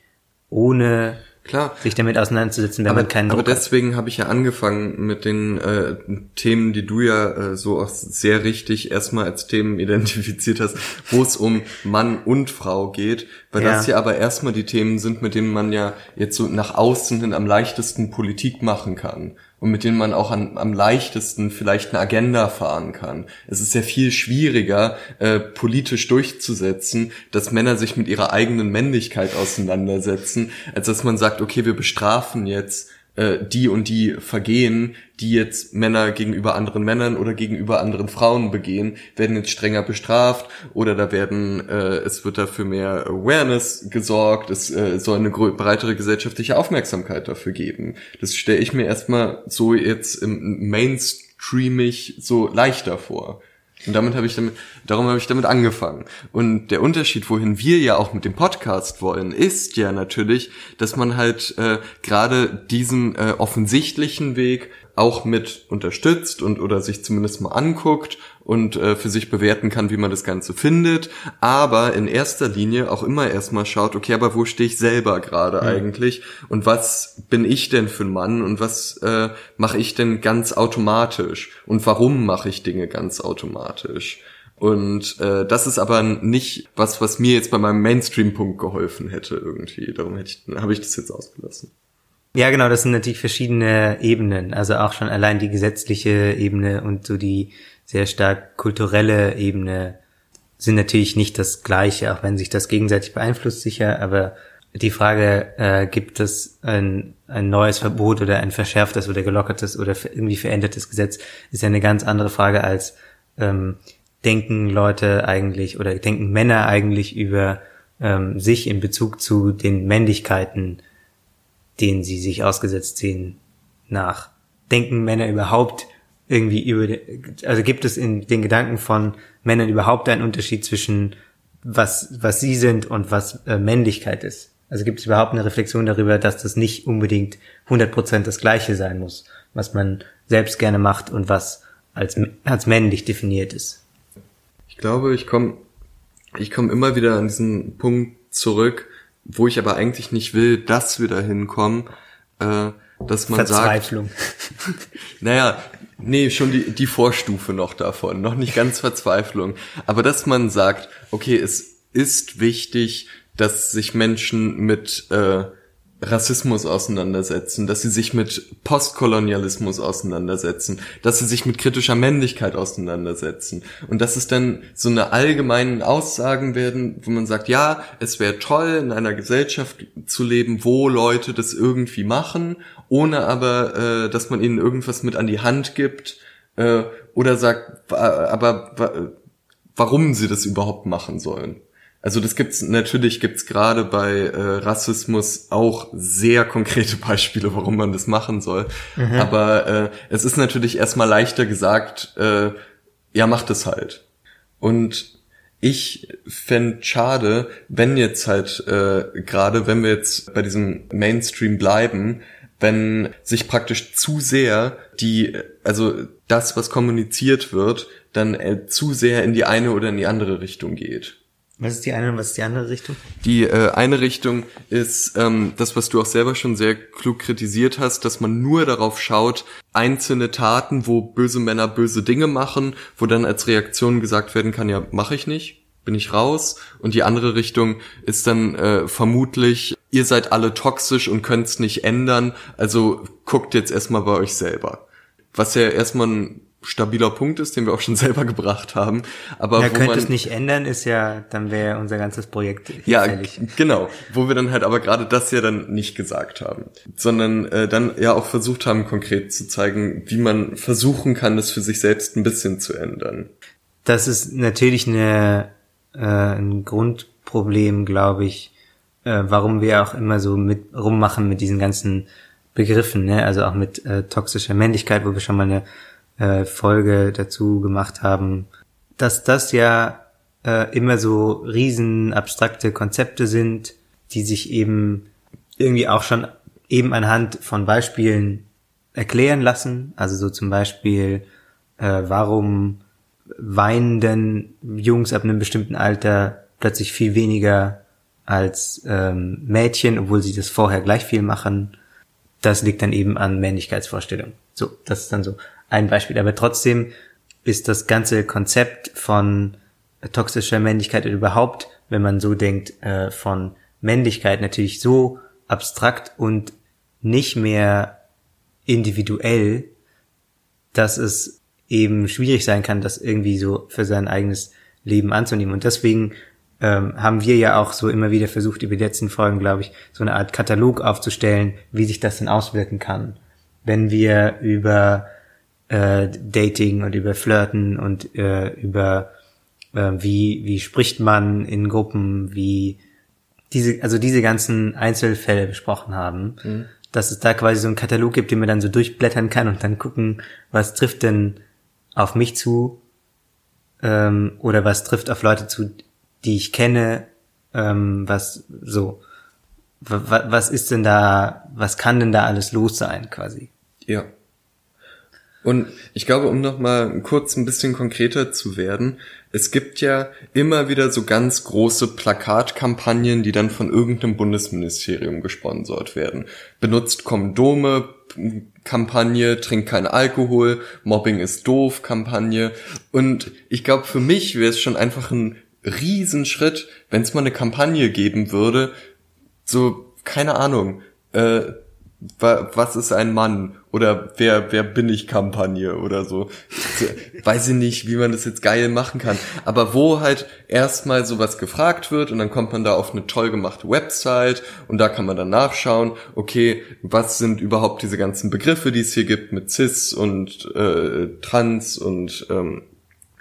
[0.50, 1.76] ohne Klar.
[1.82, 5.24] sich damit auseinanderzusetzen, wenn aber, man keinen Druck Aber deswegen habe ich ja angefangen mit
[5.24, 5.96] den äh,
[6.34, 10.76] Themen, die du ja äh, so auch sehr richtig erstmal als Themen identifiziert hast,
[11.10, 13.72] wo es um Mann und Frau geht, weil ja.
[13.72, 17.20] das ja aber erstmal die Themen sind, mit denen man ja jetzt so nach außen
[17.20, 21.90] hin am leichtesten Politik machen kann und mit denen man auch an, am leichtesten vielleicht
[21.90, 23.26] eine Agenda fahren kann.
[23.46, 29.34] Es ist ja viel schwieriger, äh, politisch durchzusetzen, dass Männer sich mit ihrer eigenen Männlichkeit
[29.34, 35.32] auseinandersetzen, als dass man sagt, okay, wir bestrafen jetzt äh, die und die Vergehen, die
[35.32, 40.94] jetzt Männer gegenüber anderen Männern oder gegenüber anderen Frauen begehen, werden jetzt strenger bestraft oder
[40.94, 46.56] da werden, äh, es wird dafür mehr Awareness gesorgt, es äh, soll eine breitere gesellschaftliche
[46.56, 47.94] Aufmerksamkeit dafür geben.
[48.20, 53.40] Das stelle ich mir erstmal so jetzt im Mainstreamig so leichter vor.
[53.86, 54.54] Und damit habe ich damit,
[54.86, 56.04] darum habe ich damit angefangen.
[56.32, 60.96] Und der Unterschied, wohin wir ja auch mit dem Podcast wollen, ist ja natürlich, dass
[60.96, 67.40] man halt äh, gerade diesen äh, offensichtlichen Weg auch mit unterstützt und oder sich zumindest
[67.42, 72.06] mal anguckt und äh, für sich bewerten kann, wie man das Ganze findet, aber in
[72.06, 75.66] erster Linie auch immer erstmal schaut, okay, aber wo stehe ich selber gerade mhm.
[75.66, 80.20] eigentlich und was bin ich denn für ein Mann und was äh, mache ich denn
[80.20, 84.22] ganz automatisch und warum mache ich Dinge ganz automatisch?
[84.54, 89.34] Und äh, das ist aber nicht was, was mir jetzt bei meinem Mainstream-Punkt geholfen hätte
[89.34, 89.92] irgendwie.
[89.92, 91.72] Darum hätte ich, habe ich das jetzt ausgelassen.
[92.34, 94.54] Ja, genau, das sind natürlich verschiedene Ebenen.
[94.54, 97.52] Also auch schon allein die gesetzliche Ebene und so die
[97.86, 99.98] sehr stark kulturelle Ebene
[100.58, 104.36] sind natürlich nicht das gleiche, auch wenn sich das gegenseitig beeinflusst sicher, aber
[104.74, 109.96] die Frage, äh, gibt es ein, ein neues Verbot oder ein verschärftes oder gelockertes oder
[110.12, 111.18] irgendwie verändertes Gesetz,
[111.50, 112.94] ist ja eine ganz andere Frage als
[113.38, 113.76] ähm,
[114.24, 117.62] denken Leute eigentlich oder denken Männer eigentlich über
[118.00, 120.82] ähm, sich in Bezug zu den Männlichkeiten
[121.80, 123.38] denen sie sich ausgesetzt sehen,
[123.88, 124.30] nach.
[124.70, 125.86] Denken Männer überhaupt
[126.28, 126.96] irgendwie über,
[127.44, 131.16] also gibt es in den Gedanken von Männern überhaupt einen Unterschied zwischen
[131.62, 134.50] was, was sie sind und was äh, Männlichkeit ist?
[134.68, 138.98] Also gibt es überhaupt eine Reflexion darüber, dass das nicht unbedingt 100% das Gleiche sein
[138.98, 141.62] muss, was man selbst gerne macht und was
[141.94, 143.82] als, als männlich definiert ist?
[144.68, 145.54] Ich glaube, ich komme
[146.38, 148.88] ich komm immer wieder an diesen Punkt zurück,
[149.24, 151.84] wo ich aber eigentlich nicht will, dass wir da hinkommen,
[152.38, 152.70] äh,
[153.06, 154.08] dass man Verzweiflung.
[154.08, 154.88] sagt.
[155.20, 155.62] naja,
[155.98, 159.54] nee, schon die, die Vorstufe noch davon, noch nicht ganz Verzweiflung.
[159.86, 165.44] Aber dass man sagt, okay, es ist wichtig, dass sich Menschen mit äh,
[166.06, 173.64] Rassismus auseinandersetzen, dass sie sich mit Postkolonialismus auseinandersetzen, dass sie sich mit kritischer Männlichkeit auseinandersetzen
[173.88, 178.38] und dass es dann so eine allgemeinen Aussagen werden, wo man sagt, ja, es wäre
[178.38, 182.56] toll, in einer Gesellschaft zu leben, wo Leute das irgendwie machen,
[182.88, 186.18] ohne aber, äh, dass man ihnen irgendwas mit an die Hand gibt
[186.56, 189.12] äh, oder sagt, aber
[189.74, 191.60] warum sie das überhaupt machen sollen.
[192.06, 197.90] Also das gibt's natürlich gibt's gerade bei äh, Rassismus auch sehr konkrete Beispiele, warum man
[197.90, 198.68] das machen soll.
[198.94, 199.14] Mhm.
[199.14, 202.50] Aber äh, es ist natürlich erstmal leichter gesagt, äh,
[203.12, 204.04] ja macht es halt.
[204.60, 205.18] Und
[205.58, 212.20] ich fände schade, wenn jetzt halt äh, gerade, wenn wir jetzt bei diesem Mainstream bleiben,
[212.60, 219.24] wenn sich praktisch zu sehr die, also das, was kommuniziert wird, dann äh, zu sehr
[219.24, 221.16] in die eine oder in die andere Richtung geht.
[221.58, 222.96] Was ist die eine und was ist die andere Richtung?
[223.24, 227.78] Die äh, eine Richtung ist ähm, das, was du auch selber schon sehr klug kritisiert
[227.78, 233.06] hast, dass man nur darauf schaut, einzelne Taten, wo böse Männer böse Dinge machen, wo
[233.06, 236.56] dann als Reaktion gesagt werden kann, ja, mache ich nicht, bin ich raus.
[236.78, 241.84] Und die andere Richtung ist dann äh, vermutlich, ihr seid alle toxisch und könnt's nicht
[241.84, 244.88] ändern, also guckt jetzt erstmal bei euch selber.
[245.32, 249.02] Was ja erstmal ein stabiler Punkt ist, den wir auch schon selber gebracht haben.
[249.38, 253.40] Aber ja, könnte es nicht ändern, ist ja, dann wäre unser ganzes Projekt ja fällig.
[253.56, 257.68] genau, wo wir dann halt aber gerade das ja dann nicht gesagt haben, sondern äh,
[257.68, 261.80] dann ja auch versucht haben, konkret zu zeigen, wie man versuchen kann, das für sich
[261.80, 263.30] selbst ein bisschen zu ändern.
[263.84, 265.50] das ist natürlich eine,
[265.94, 268.52] äh, ein Grundproblem, glaube ich,
[269.04, 272.08] äh, warum wir auch immer so mit rummachen mit diesen ganzen
[272.54, 273.24] Begriffen, ne?
[273.24, 275.62] also auch mit äh, toxischer Männlichkeit, wo wir schon mal eine
[276.18, 278.46] äh, Folge dazu gemacht haben,
[278.96, 280.00] dass das ja
[280.44, 283.74] äh, immer so riesen abstrakte Konzepte sind,
[284.12, 285.06] die sich eben
[285.56, 286.26] irgendwie auch schon
[286.68, 288.46] eben anhand von Beispielen
[288.92, 289.92] erklären lassen.
[289.96, 291.22] Also so zum Beispiel,
[291.78, 292.80] äh, warum
[293.38, 297.82] weinen denn Jungs ab einem bestimmten Alter plötzlich viel weniger
[298.24, 301.76] als ähm, Mädchen, obwohl sie das vorher gleich viel machen.
[302.40, 304.34] Das liegt dann eben an Männlichkeitsvorstellungen.
[304.54, 305.36] So, das ist dann so
[305.68, 306.18] ein Beispiel.
[306.18, 306.92] Aber trotzdem
[307.44, 309.56] ist das ganze Konzept von
[310.12, 316.52] toxischer Männlichkeit überhaupt, wenn man so denkt, äh, von Männlichkeit natürlich so abstrakt und
[317.02, 318.00] nicht mehr
[318.64, 319.64] individuell,
[320.72, 324.52] dass es eben schwierig sein kann, das irgendwie so für sein eigenes
[324.84, 325.54] Leben anzunehmen.
[325.54, 326.12] Und deswegen
[326.60, 329.72] ähm, haben wir ja auch so immer wieder versucht, über die letzten Folgen, glaube ich,
[329.92, 333.18] so eine Art Katalog aufzustellen, wie sich das denn auswirken kann,
[333.64, 335.06] wenn wir über
[335.68, 339.10] äh, Dating und über Flirten und äh, über
[339.74, 342.78] äh, wie, wie spricht man in Gruppen, wie
[343.52, 346.64] diese, also diese ganzen Einzelfälle besprochen haben, mhm.
[346.92, 349.62] dass es da quasi so einen Katalog gibt, den man dann so durchblättern kann und
[349.62, 351.40] dann gucken, was trifft denn
[351.94, 352.82] auf mich zu
[353.82, 355.70] ähm, oder was trifft auf Leute zu,
[356.24, 357.06] die ich kenne,
[357.54, 359.02] ähm, was so,
[359.80, 363.50] was ist denn da, was kann denn da alles los sein quasi?
[363.84, 364.04] Ja.
[365.46, 368.98] Und ich glaube, um nochmal kurz ein bisschen konkreter zu werden,
[369.30, 375.94] es gibt ja immer wieder so ganz große Plakatkampagnen, die dann von irgendeinem Bundesministerium gesponsert
[375.94, 376.24] werden.
[376.58, 377.90] Benutzt Kondome,
[378.64, 382.50] Kampagne, trink kein Alkohol, Mobbing ist doof, Kampagne.
[382.90, 387.30] Und ich glaube, für mich wäre es schon einfach ein Riesenschritt, wenn es mal eine
[387.30, 388.72] Kampagne geben würde,
[389.44, 390.82] so, keine Ahnung,
[391.12, 391.52] äh,
[392.18, 393.56] was ist ein Mann?
[393.72, 396.30] Oder wer wer bin ich Kampagne oder so?
[397.24, 399.18] Weiß ich nicht wie man das jetzt geil machen kann.
[399.44, 403.30] Aber wo halt erstmal sowas gefragt wird und dann kommt man da auf eine toll
[403.30, 408.72] gemachte Website und da kann man dann nachschauen okay was sind überhaupt diese ganzen Begriffe
[408.72, 412.62] die es hier gibt mit cis und äh, trans und ähm,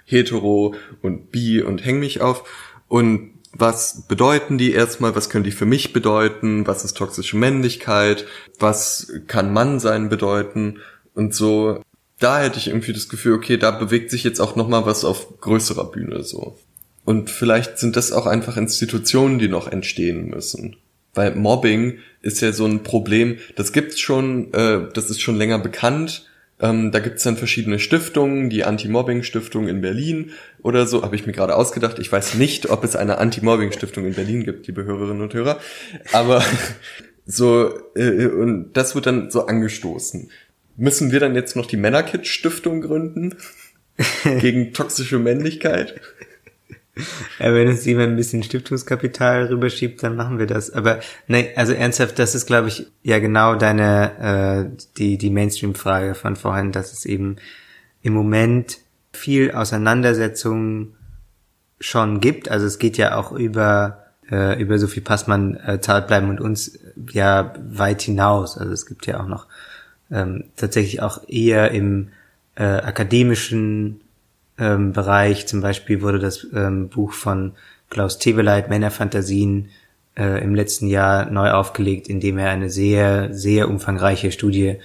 [0.06, 2.48] hetero und bi und häng mich auf.
[2.88, 8.26] Und was bedeuten die erstmal, was können die für mich bedeuten, was ist toxische Männlichkeit,
[8.58, 10.78] was kann Mann sein bedeuten
[11.14, 11.80] und so.
[12.18, 15.40] Da hätte ich irgendwie das Gefühl, okay, da bewegt sich jetzt auch nochmal was auf
[15.40, 16.58] größerer Bühne so.
[17.04, 20.76] Und vielleicht sind das auch einfach Institutionen, die noch entstehen müssen.
[21.14, 25.58] Weil Mobbing ist ja so ein Problem, das gibt's schon, äh, das ist schon länger
[25.58, 26.26] bekannt,
[26.60, 31.32] ähm, da gibt's dann verschiedene Stiftungen, die Anti-Mobbing-Stiftung in Berlin oder so, habe ich mir
[31.32, 31.98] gerade ausgedacht.
[31.98, 35.60] Ich weiß nicht, ob es eine Anti-Mobbing-Stiftung in Berlin gibt, liebe Hörerinnen und Hörer.
[36.12, 36.42] Aber
[37.26, 40.30] so, äh, und das wird dann so angestoßen.
[40.78, 43.36] Müssen wir dann jetzt noch die Männerkit-Stiftung gründen?
[44.24, 46.00] Gegen toxische Männlichkeit?
[47.38, 50.70] Wenn es jemand ein bisschen Stiftungskapital rüberschiebt, dann machen wir das.
[50.70, 56.14] Aber nee, also ernsthaft, das ist, glaube ich, ja genau deine, äh, die, die Mainstream-Frage
[56.14, 57.36] von vorhin, dass es eben
[58.02, 58.78] im Moment
[59.12, 60.94] viel Auseinandersetzung
[61.80, 62.50] schon gibt.
[62.50, 66.78] Also es geht ja auch über, äh, über Sophie Passmann, äh, zart bleiben und uns
[67.10, 68.56] ja weit hinaus.
[68.56, 69.46] Also es gibt ja auch noch
[70.10, 72.08] ähm, tatsächlich auch eher im
[72.54, 74.00] äh, akademischen
[74.58, 75.46] ähm, Bereich.
[75.46, 77.52] Zum Beispiel wurde das ähm, Buch von
[77.90, 79.70] Klaus Teweleit, Männerfantasien,
[80.16, 84.76] äh, im letzten Jahr neu aufgelegt, indem er eine sehr, sehr umfangreiche Studie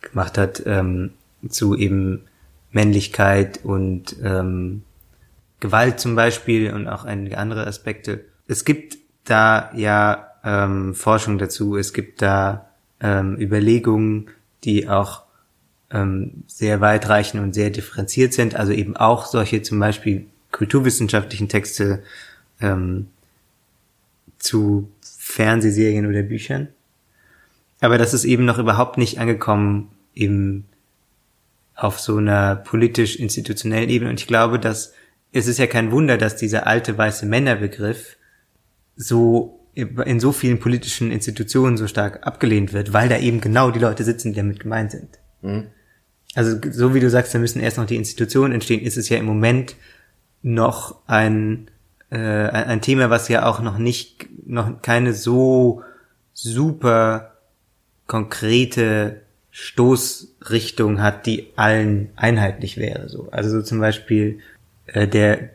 [0.00, 1.12] gemacht hat ähm,
[1.48, 2.22] zu eben
[2.70, 4.82] Männlichkeit und ähm,
[5.60, 8.24] Gewalt zum Beispiel und auch einige andere Aspekte.
[8.46, 12.68] Es gibt da ja ähm, Forschung dazu, es gibt da
[13.00, 14.28] ähm, Überlegungen,
[14.64, 15.22] die auch
[15.90, 22.02] ähm, sehr weitreichend und sehr differenziert sind, also eben auch solche zum Beispiel kulturwissenschaftlichen Texte
[22.60, 23.08] ähm,
[24.38, 26.68] zu Fernsehserien oder Büchern.
[27.80, 30.64] Aber das ist eben noch überhaupt nicht angekommen im,
[31.74, 34.10] auf so einer politisch-institutionellen Ebene.
[34.10, 34.94] Und ich glaube, dass
[35.32, 38.16] es ist ja kein Wunder, dass dieser alte weiße Männerbegriff
[38.96, 43.78] so in so vielen politischen Institutionen so stark abgelehnt wird, weil da eben genau die
[43.78, 45.18] Leute sitzen, die damit gemeint sind.
[45.42, 45.66] Mhm.
[46.36, 49.16] Also so wie du sagst, da müssen erst noch die Institutionen entstehen, ist es ja
[49.16, 49.74] im Moment
[50.42, 51.70] noch ein,
[52.10, 55.82] äh, ein Thema, was ja auch noch nicht, noch keine so
[56.34, 57.32] super
[58.06, 63.08] konkrete Stoßrichtung hat, die allen einheitlich wäre.
[63.08, 63.28] So.
[63.30, 64.40] Also so zum Beispiel
[64.84, 65.50] äh, der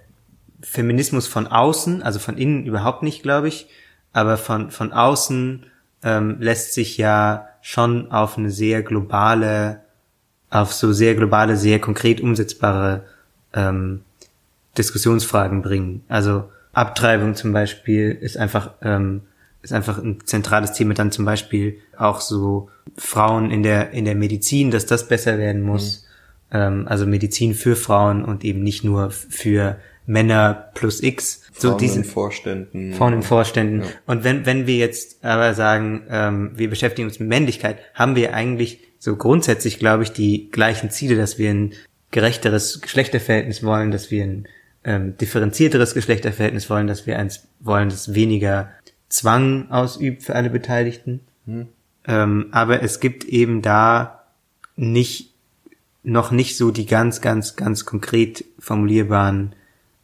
[0.62, 3.68] Feminismus von außen, also von innen überhaupt nicht, glaube ich,
[4.14, 5.68] aber von, von außen
[6.04, 9.81] ähm, lässt sich ja schon auf eine sehr globale,
[10.52, 13.06] auf so sehr globale, sehr konkret umsetzbare
[13.54, 14.02] ähm,
[14.78, 16.04] Diskussionsfragen bringen.
[16.08, 19.22] Also Abtreibung zum Beispiel ist einfach ähm,
[19.64, 20.94] ist einfach ein zentrales Thema.
[20.94, 25.62] Dann zum Beispiel auch so Frauen in der in der Medizin, dass das besser werden
[25.62, 26.06] muss.
[26.52, 26.58] Mhm.
[26.58, 31.44] Ähm, also Medizin für Frauen und eben nicht nur für Männer plus X.
[31.54, 32.94] Frauen so diese, in Vorständen.
[32.94, 33.82] Frauen in Vorständen.
[33.82, 33.88] Ja.
[34.06, 38.34] Und wenn, wenn wir jetzt aber sagen, ähm, wir beschäftigen uns mit Männlichkeit, haben wir
[38.34, 41.74] eigentlich so grundsätzlich, glaube ich, die gleichen Ziele, dass wir ein
[42.12, 44.48] gerechteres Geschlechterverhältnis wollen, dass wir ein
[44.84, 48.70] ähm, differenzierteres Geschlechterverhältnis wollen, dass wir eins wollen, das weniger
[49.10, 51.22] Zwang ausübt für alle Beteiligten.
[51.48, 51.68] Hm.
[52.06, 54.26] Ähm, aber es gibt eben da
[54.76, 55.34] nicht
[56.04, 59.56] noch nicht so die ganz, ganz, ganz konkret formulierbaren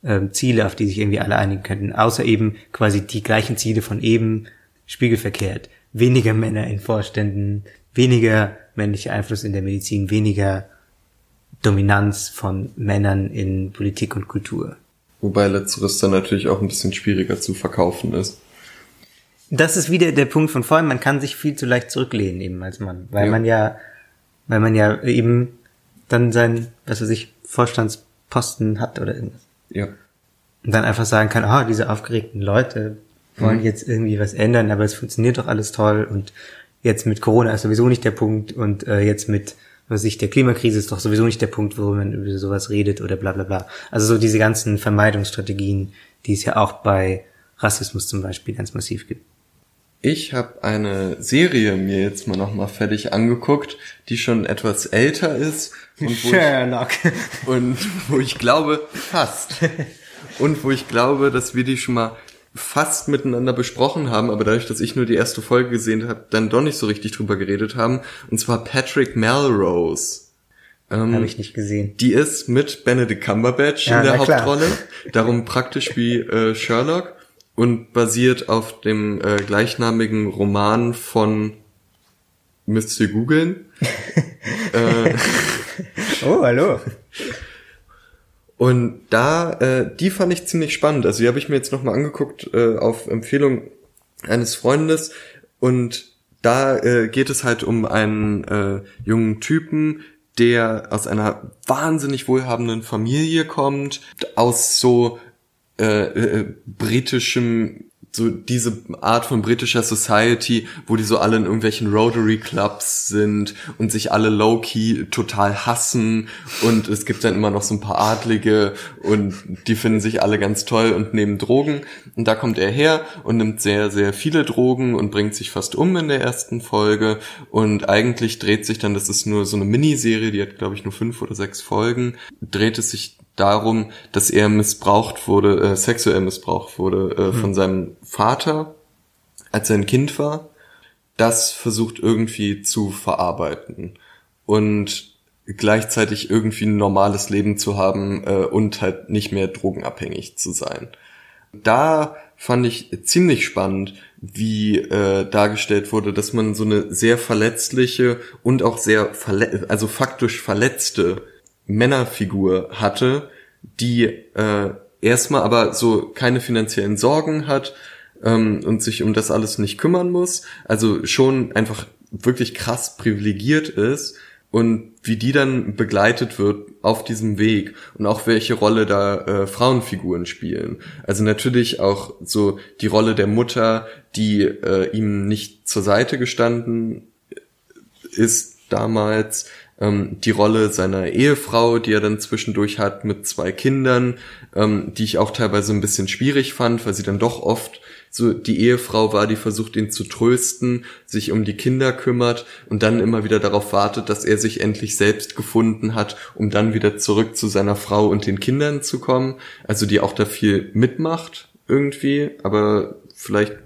[0.03, 3.83] ähm, Ziele, auf die sich irgendwie alle einigen könnten, außer eben quasi die gleichen Ziele
[3.83, 4.47] von eben
[4.87, 5.69] spiegelverkehrt.
[5.93, 7.63] Weniger Männer in Vorständen,
[7.97, 10.65] weniger männlicher Einfluss in der Medizin, weniger
[11.61, 14.77] Dominanz von Männern in Politik und Kultur.
[15.21, 18.37] Wobei letzteres dann natürlich auch ein bisschen schwieriger zu verkaufen ist.
[19.49, 22.61] Das ist wieder der Punkt von vorhin, man kann sich viel zu leicht zurücklehnen eben
[22.63, 23.31] als Mann, weil ja.
[23.31, 23.77] man ja,
[24.47, 25.57] weil man ja eben
[26.09, 29.41] dann sein, was weiß ich, Vorstandsposten hat oder irgendwas.
[29.69, 29.87] Ja.
[30.63, 32.97] Und dann einfach sagen kann, ah, diese aufgeregten Leute
[33.37, 33.65] wollen mhm.
[33.65, 36.33] jetzt irgendwie was ändern, aber es funktioniert doch alles toll und
[36.87, 39.55] jetzt mit Corona ist sowieso nicht der Punkt und äh, jetzt mit
[39.89, 42.99] was ich, der Klimakrise ist doch sowieso nicht der Punkt, wo man über sowas redet
[42.99, 43.67] oder bla bla bla.
[43.89, 45.93] Also so diese ganzen Vermeidungsstrategien,
[46.25, 47.23] die es ja auch bei
[47.59, 49.25] Rassismus zum Beispiel ganz massiv gibt.
[50.01, 53.77] Ich habe eine Serie mir jetzt mal nochmal fertig angeguckt,
[54.09, 55.71] die schon etwas älter ist.
[55.99, 56.89] Und wo Sherlock.
[57.03, 57.77] Ich, und
[58.09, 59.55] wo ich glaube, fast.
[60.39, 62.15] Und wo ich glaube, dass wir die schon mal
[62.57, 66.49] fast miteinander besprochen haben, aber dadurch, dass ich nur die erste Folge gesehen habe, dann
[66.49, 68.01] doch nicht so richtig drüber geredet haben.
[68.29, 70.21] Und zwar Patrick Melrose.
[70.89, 71.95] Ähm, habe ich nicht gesehen.
[71.97, 74.67] Die ist mit Benedict Cumberbatch ja, in der Hauptrolle.
[75.11, 77.13] Darum praktisch wie äh, Sherlock
[77.55, 81.53] und basiert auf dem äh, gleichnamigen Roman von
[82.65, 83.65] müsst ihr googeln.
[84.73, 85.13] äh,
[86.25, 86.79] oh, hallo.
[88.57, 91.05] Und da, äh, die fand ich ziemlich spannend.
[91.05, 93.63] Also die habe ich mir jetzt nochmal angeguckt äh, auf Empfehlung
[94.23, 95.11] eines Freundes.
[95.59, 100.01] Und da äh, geht es halt um einen äh, jungen Typen,
[100.37, 104.01] der aus einer wahnsinnig wohlhabenden Familie kommt,
[104.35, 105.19] aus so
[105.79, 107.85] äh, äh, britischem
[108.17, 113.53] so diese Art von britischer Society, wo die so alle in irgendwelchen Rotary Clubs sind
[113.77, 116.27] und sich alle low-key total hassen
[116.63, 119.35] und es gibt dann immer noch so ein paar Adlige und
[119.67, 121.81] die finden sich alle ganz toll und nehmen Drogen.
[122.15, 125.75] Und da kommt er her und nimmt sehr, sehr viele Drogen und bringt sich fast
[125.75, 127.19] um in der ersten Folge.
[127.51, 130.83] Und eigentlich dreht sich dann, das ist nur so eine Miniserie, die hat glaube ich
[130.83, 136.19] nur fünf oder sechs Folgen, dreht es sich darum, dass er missbraucht wurde, äh, sexuell
[136.19, 137.33] missbraucht wurde äh, mhm.
[137.33, 138.75] von seinem Vater,
[139.51, 140.49] als er ein Kind war.
[141.15, 143.97] Das versucht irgendwie zu verarbeiten
[144.45, 150.51] und gleichzeitig irgendwie ein normales Leben zu haben äh, und halt nicht mehr drogenabhängig zu
[150.51, 150.89] sein.
[151.53, 158.19] Da fand ich ziemlich spannend, wie äh, dargestellt wurde, dass man so eine sehr verletzliche
[158.43, 161.23] und auch sehr verle also faktisch verletzte
[161.67, 163.29] Männerfigur hatte,
[163.79, 167.75] die äh, erstmal aber so keine finanziellen Sorgen hat
[168.23, 173.69] ähm, und sich um das alles nicht kümmern muss, also schon einfach wirklich krass privilegiert
[173.69, 174.15] ist
[174.49, 179.47] und wie die dann begleitet wird auf diesem Weg und auch welche Rolle da äh,
[179.47, 180.77] Frauenfiguren spielen.
[181.03, 187.07] Also natürlich auch so die Rolle der Mutter, die äh, ihm nicht zur Seite gestanden
[188.11, 194.17] ist damals, ähm, die Rolle seiner Ehefrau, die er dann zwischendurch hat mit zwei Kindern,
[194.55, 198.33] ähm, die ich auch teilweise ein bisschen schwierig fand, weil sie dann doch oft so
[198.33, 202.99] die Ehefrau war, die versucht ihn zu trösten, sich um die Kinder kümmert und dann
[202.99, 207.35] immer wieder darauf wartet, dass er sich endlich selbst gefunden hat, um dann wieder zurück
[207.35, 209.35] zu seiner Frau und den Kindern zu kommen.
[209.65, 213.57] Also die auch da viel mitmacht irgendwie, aber vielleicht,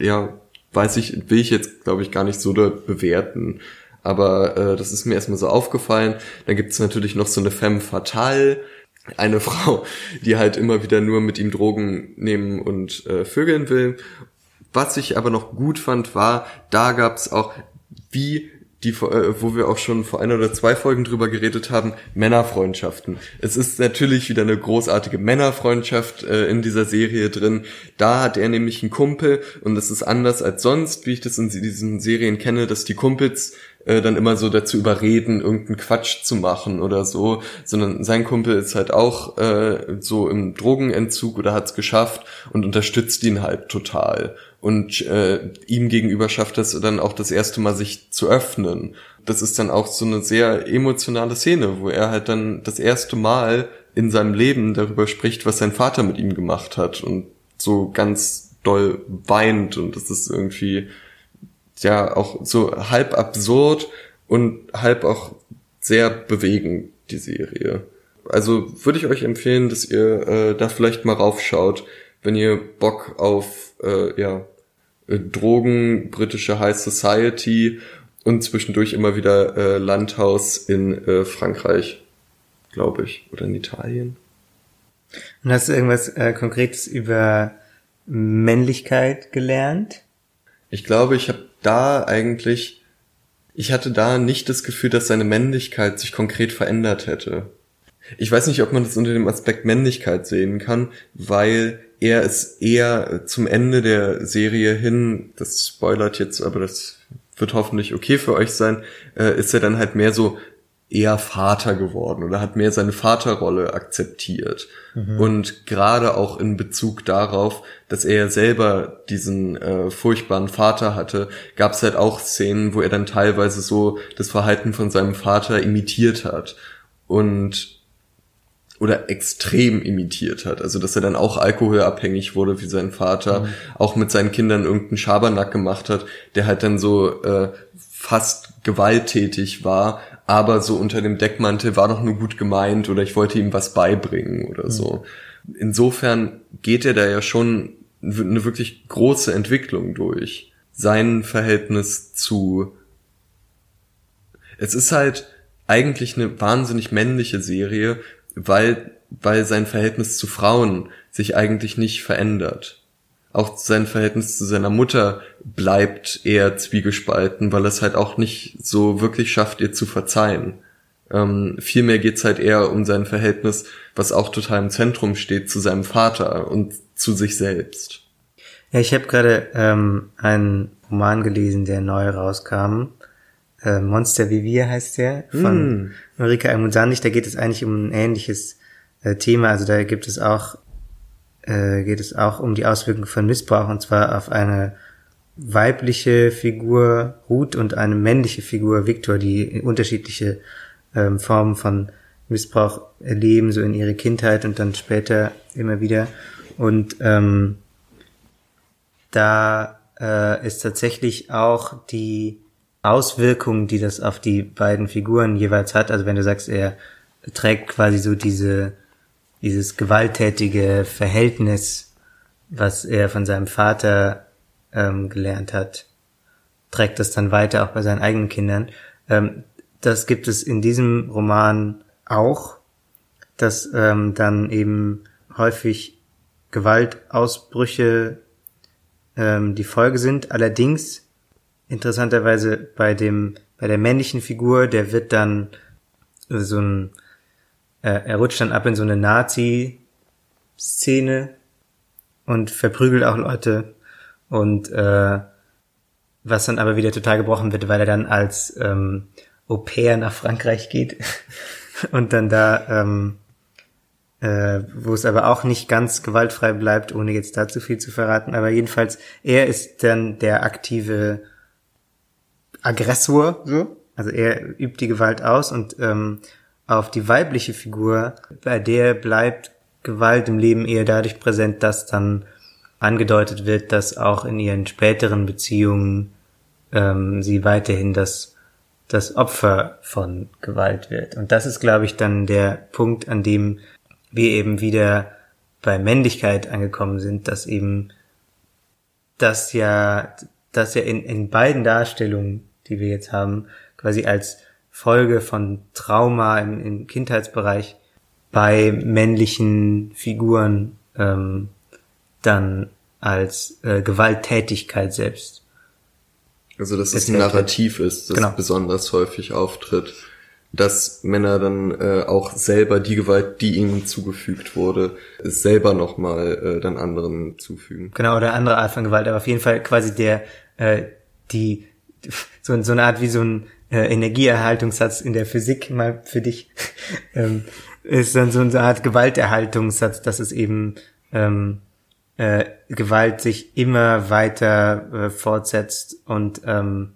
[0.00, 0.34] ja,
[0.72, 3.60] weiß ich, will ich jetzt, glaube ich, gar nicht so da bewerten.
[4.04, 6.16] Aber äh, das ist mir erstmal so aufgefallen.
[6.46, 8.60] Dann gibt es natürlich noch so eine femme fatale,
[9.16, 9.84] eine Frau,
[10.22, 13.96] die halt immer wieder nur mit ihm Drogen nehmen und äh, vögeln will.
[14.72, 17.54] Was ich aber noch gut fand, war, da gab es auch,
[18.10, 18.50] wie
[18.84, 23.18] die, äh, wo wir auch schon vor einer oder zwei Folgen drüber geredet haben, Männerfreundschaften.
[23.40, 27.64] Es ist natürlich wieder eine großartige Männerfreundschaft äh, in dieser Serie drin.
[27.96, 31.38] Da hat er nämlich einen Kumpel und es ist anders als sonst, wie ich das
[31.38, 33.54] in diesen Serien kenne, dass die Kumpels
[33.86, 38.56] äh, dann immer so dazu überreden, irgendeinen Quatsch zu machen oder so, sondern sein Kumpel
[38.56, 42.22] ist halt auch äh, so im Drogenentzug oder hat's geschafft
[42.52, 47.60] und unterstützt ihn halt total und äh, ihm gegenüber schafft es dann auch das erste
[47.60, 48.94] Mal sich zu öffnen.
[49.26, 53.14] Das ist dann auch so eine sehr emotionale Szene, wo er halt dann das erste
[53.14, 57.26] Mal in seinem Leben darüber spricht, was sein Vater mit ihm gemacht hat und
[57.58, 60.88] so ganz doll weint und das ist irgendwie
[61.84, 63.88] ja auch so halb absurd
[64.26, 65.34] und halb auch
[65.80, 67.82] sehr bewegend, die Serie.
[68.28, 71.84] Also würde ich euch empfehlen, dass ihr äh, da vielleicht mal raufschaut,
[72.22, 74.46] wenn ihr Bock auf äh, ja
[75.06, 77.80] äh, Drogen, britische High Society
[78.24, 82.02] und zwischendurch immer wieder äh, Landhaus in äh, Frankreich,
[82.72, 84.16] glaube ich, oder in Italien.
[85.44, 87.52] Und hast du irgendwas äh, Konkretes über
[88.06, 90.03] Männlichkeit gelernt?
[90.74, 92.82] Ich glaube, ich habe da eigentlich,
[93.54, 97.50] ich hatte da nicht das Gefühl, dass seine Männlichkeit sich konkret verändert hätte.
[98.18, 102.60] Ich weiß nicht, ob man das unter dem Aspekt Männlichkeit sehen kann, weil er ist
[102.60, 106.98] eher zum Ende der Serie hin, das spoilert jetzt, aber das
[107.36, 108.82] wird hoffentlich okay für euch sein,
[109.16, 110.38] äh, ist er dann halt mehr so
[110.90, 114.68] eher Vater geworden oder hat mehr seine Vaterrolle akzeptiert.
[114.94, 115.18] Mhm.
[115.18, 121.72] Und gerade auch in Bezug darauf, dass er selber diesen äh, furchtbaren Vater hatte, gab
[121.72, 126.24] es halt auch Szenen, wo er dann teilweise so das Verhalten von seinem Vater imitiert
[126.24, 126.56] hat.
[127.06, 127.80] Und
[128.80, 130.60] oder extrem imitiert hat.
[130.60, 133.48] Also dass er dann auch alkoholabhängig wurde wie sein Vater, mhm.
[133.76, 139.64] auch mit seinen Kindern irgendeinen Schabernack gemacht hat, der halt dann so äh, fast gewalttätig
[139.64, 143.52] war, aber so unter dem Deckmantel war doch nur gut gemeint oder ich wollte ihm
[143.52, 144.70] was beibringen oder mhm.
[144.70, 145.04] so.
[145.58, 150.52] Insofern geht er da ja schon eine wirklich große Entwicklung durch.
[150.72, 152.72] Sein Verhältnis zu
[154.58, 155.26] es ist halt
[155.66, 158.00] eigentlich eine wahnsinnig männliche Serie,
[158.34, 162.83] weil, weil sein Verhältnis zu Frauen sich eigentlich nicht verändert.
[163.34, 169.00] Auch sein Verhältnis zu seiner Mutter bleibt eher zwiegespalten, weil es halt auch nicht so
[169.00, 170.54] wirklich schafft, ihr zu verzeihen.
[171.10, 173.64] Ähm, vielmehr geht's halt eher um sein Verhältnis,
[173.96, 178.02] was auch total im Zentrum steht, zu seinem Vater und zu sich selbst.
[178.70, 182.92] Ja, ich habe gerade ähm, einen Roman gelesen, der neu rauskam.
[183.62, 185.92] Äh, Monster wie wir heißt der, von mm.
[186.18, 187.00] Marika Almusanich.
[187.00, 188.60] Da geht es eigentlich um ein ähnliches
[189.02, 189.48] äh, Thema.
[189.48, 190.56] Also da gibt es auch,
[191.46, 194.74] äh, geht es auch um die Auswirkungen von Missbrauch und zwar auf eine
[195.36, 200.40] weibliche Figur Ruth und eine männliche Figur Victor, die unterschiedliche
[200.94, 201.90] ähm, Formen von
[202.28, 206.06] Missbrauch erleben, so in ihre Kindheit und dann später immer wieder.
[206.56, 207.58] Und ähm,
[209.10, 212.38] da äh, ist tatsächlich auch die
[212.82, 215.90] Auswirkungen, die das auf die beiden Figuren jeweils hat.
[215.90, 216.76] Also wenn du sagst, er
[217.32, 218.74] trägt quasi so diese,
[219.44, 221.92] dieses gewalttätige Verhältnis,
[222.48, 224.28] was er von seinem Vater
[224.72, 225.84] ähm, gelernt hat,
[226.70, 228.70] trägt das dann weiter auch bei seinen eigenen Kindern.
[229.06, 229.44] Ähm,
[229.82, 232.56] das gibt es in diesem Roman auch,
[233.36, 235.04] dass ähm, dann eben
[235.36, 235.98] häufig
[236.50, 238.20] Gewaltausbrüche
[239.14, 240.32] ähm, die Folge sind.
[240.32, 241.06] Allerdings
[241.68, 245.48] interessanterweise bei dem, bei der männlichen Figur, der wird dann
[246.30, 246.92] so ein,
[247.84, 249.76] äh, er rutscht dann ab in so eine Nazi-Szene
[252.24, 253.74] und verprügelt auch Leute.
[254.30, 255.20] Und äh,
[256.24, 259.08] was dann aber wieder total gebrochen wird, weil er dann als ähm,
[259.46, 260.96] Au pair nach Frankreich geht.
[261.90, 263.18] Und dann da, ähm,
[264.20, 267.90] äh, wo es aber auch nicht ganz gewaltfrei bleibt, ohne jetzt da zu viel zu
[267.90, 271.24] verraten, aber jedenfalls, er ist dann der aktive
[272.62, 273.76] Aggressor, so.
[273.96, 276.20] Also er übt die Gewalt aus und ähm,
[276.66, 279.50] auf die weibliche Figur, bei der bleibt
[279.82, 282.24] Gewalt im Leben eher dadurch präsent, dass dann
[282.78, 286.12] angedeutet wird, dass auch in ihren späteren Beziehungen
[286.72, 288.34] ähm, sie weiterhin das,
[288.88, 291.16] das Opfer von Gewalt wird.
[291.16, 293.60] Und das ist, glaube ich, dann der Punkt, an dem
[294.10, 295.12] wir eben wieder
[295.60, 297.90] bei Männlichkeit angekommen sind, dass eben
[299.18, 300.14] das ja,
[300.52, 303.46] dass ja in, in beiden Darstellungen die wir jetzt haben,
[303.76, 304.38] quasi als
[304.76, 307.76] Folge von Trauma im, im Kindheitsbereich
[308.32, 311.48] bei männlichen Figuren ähm,
[312.22, 312.70] dann
[313.00, 315.44] als äh, Gewalttätigkeit selbst
[316.58, 318.32] Also dass es ein Narrativ ist, das Genau.
[318.36, 319.94] besonders häufig auftritt.
[320.52, 326.60] Dass Männer dann äh, auch selber die Gewalt, die ihnen zugefügt wurde, selber nochmal äh,
[326.60, 327.92] dann anderen zufügen.
[327.94, 330.24] Genau, oder andere Art von Gewalt, aber auf jeden Fall quasi der,
[330.56, 330.82] äh,
[331.30, 331.64] die,
[332.42, 336.50] so, so eine Art wie so ein äh, Energieerhaltungssatz in der Physik mal für dich,
[337.14, 337.44] ähm,
[337.82, 340.76] ist dann so eine Art Gewalterhaltungssatz, dass es eben
[341.12, 341.60] ähm,
[342.16, 346.92] äh, Gewalt sich immer weiter äh, fortsetzt und ähm,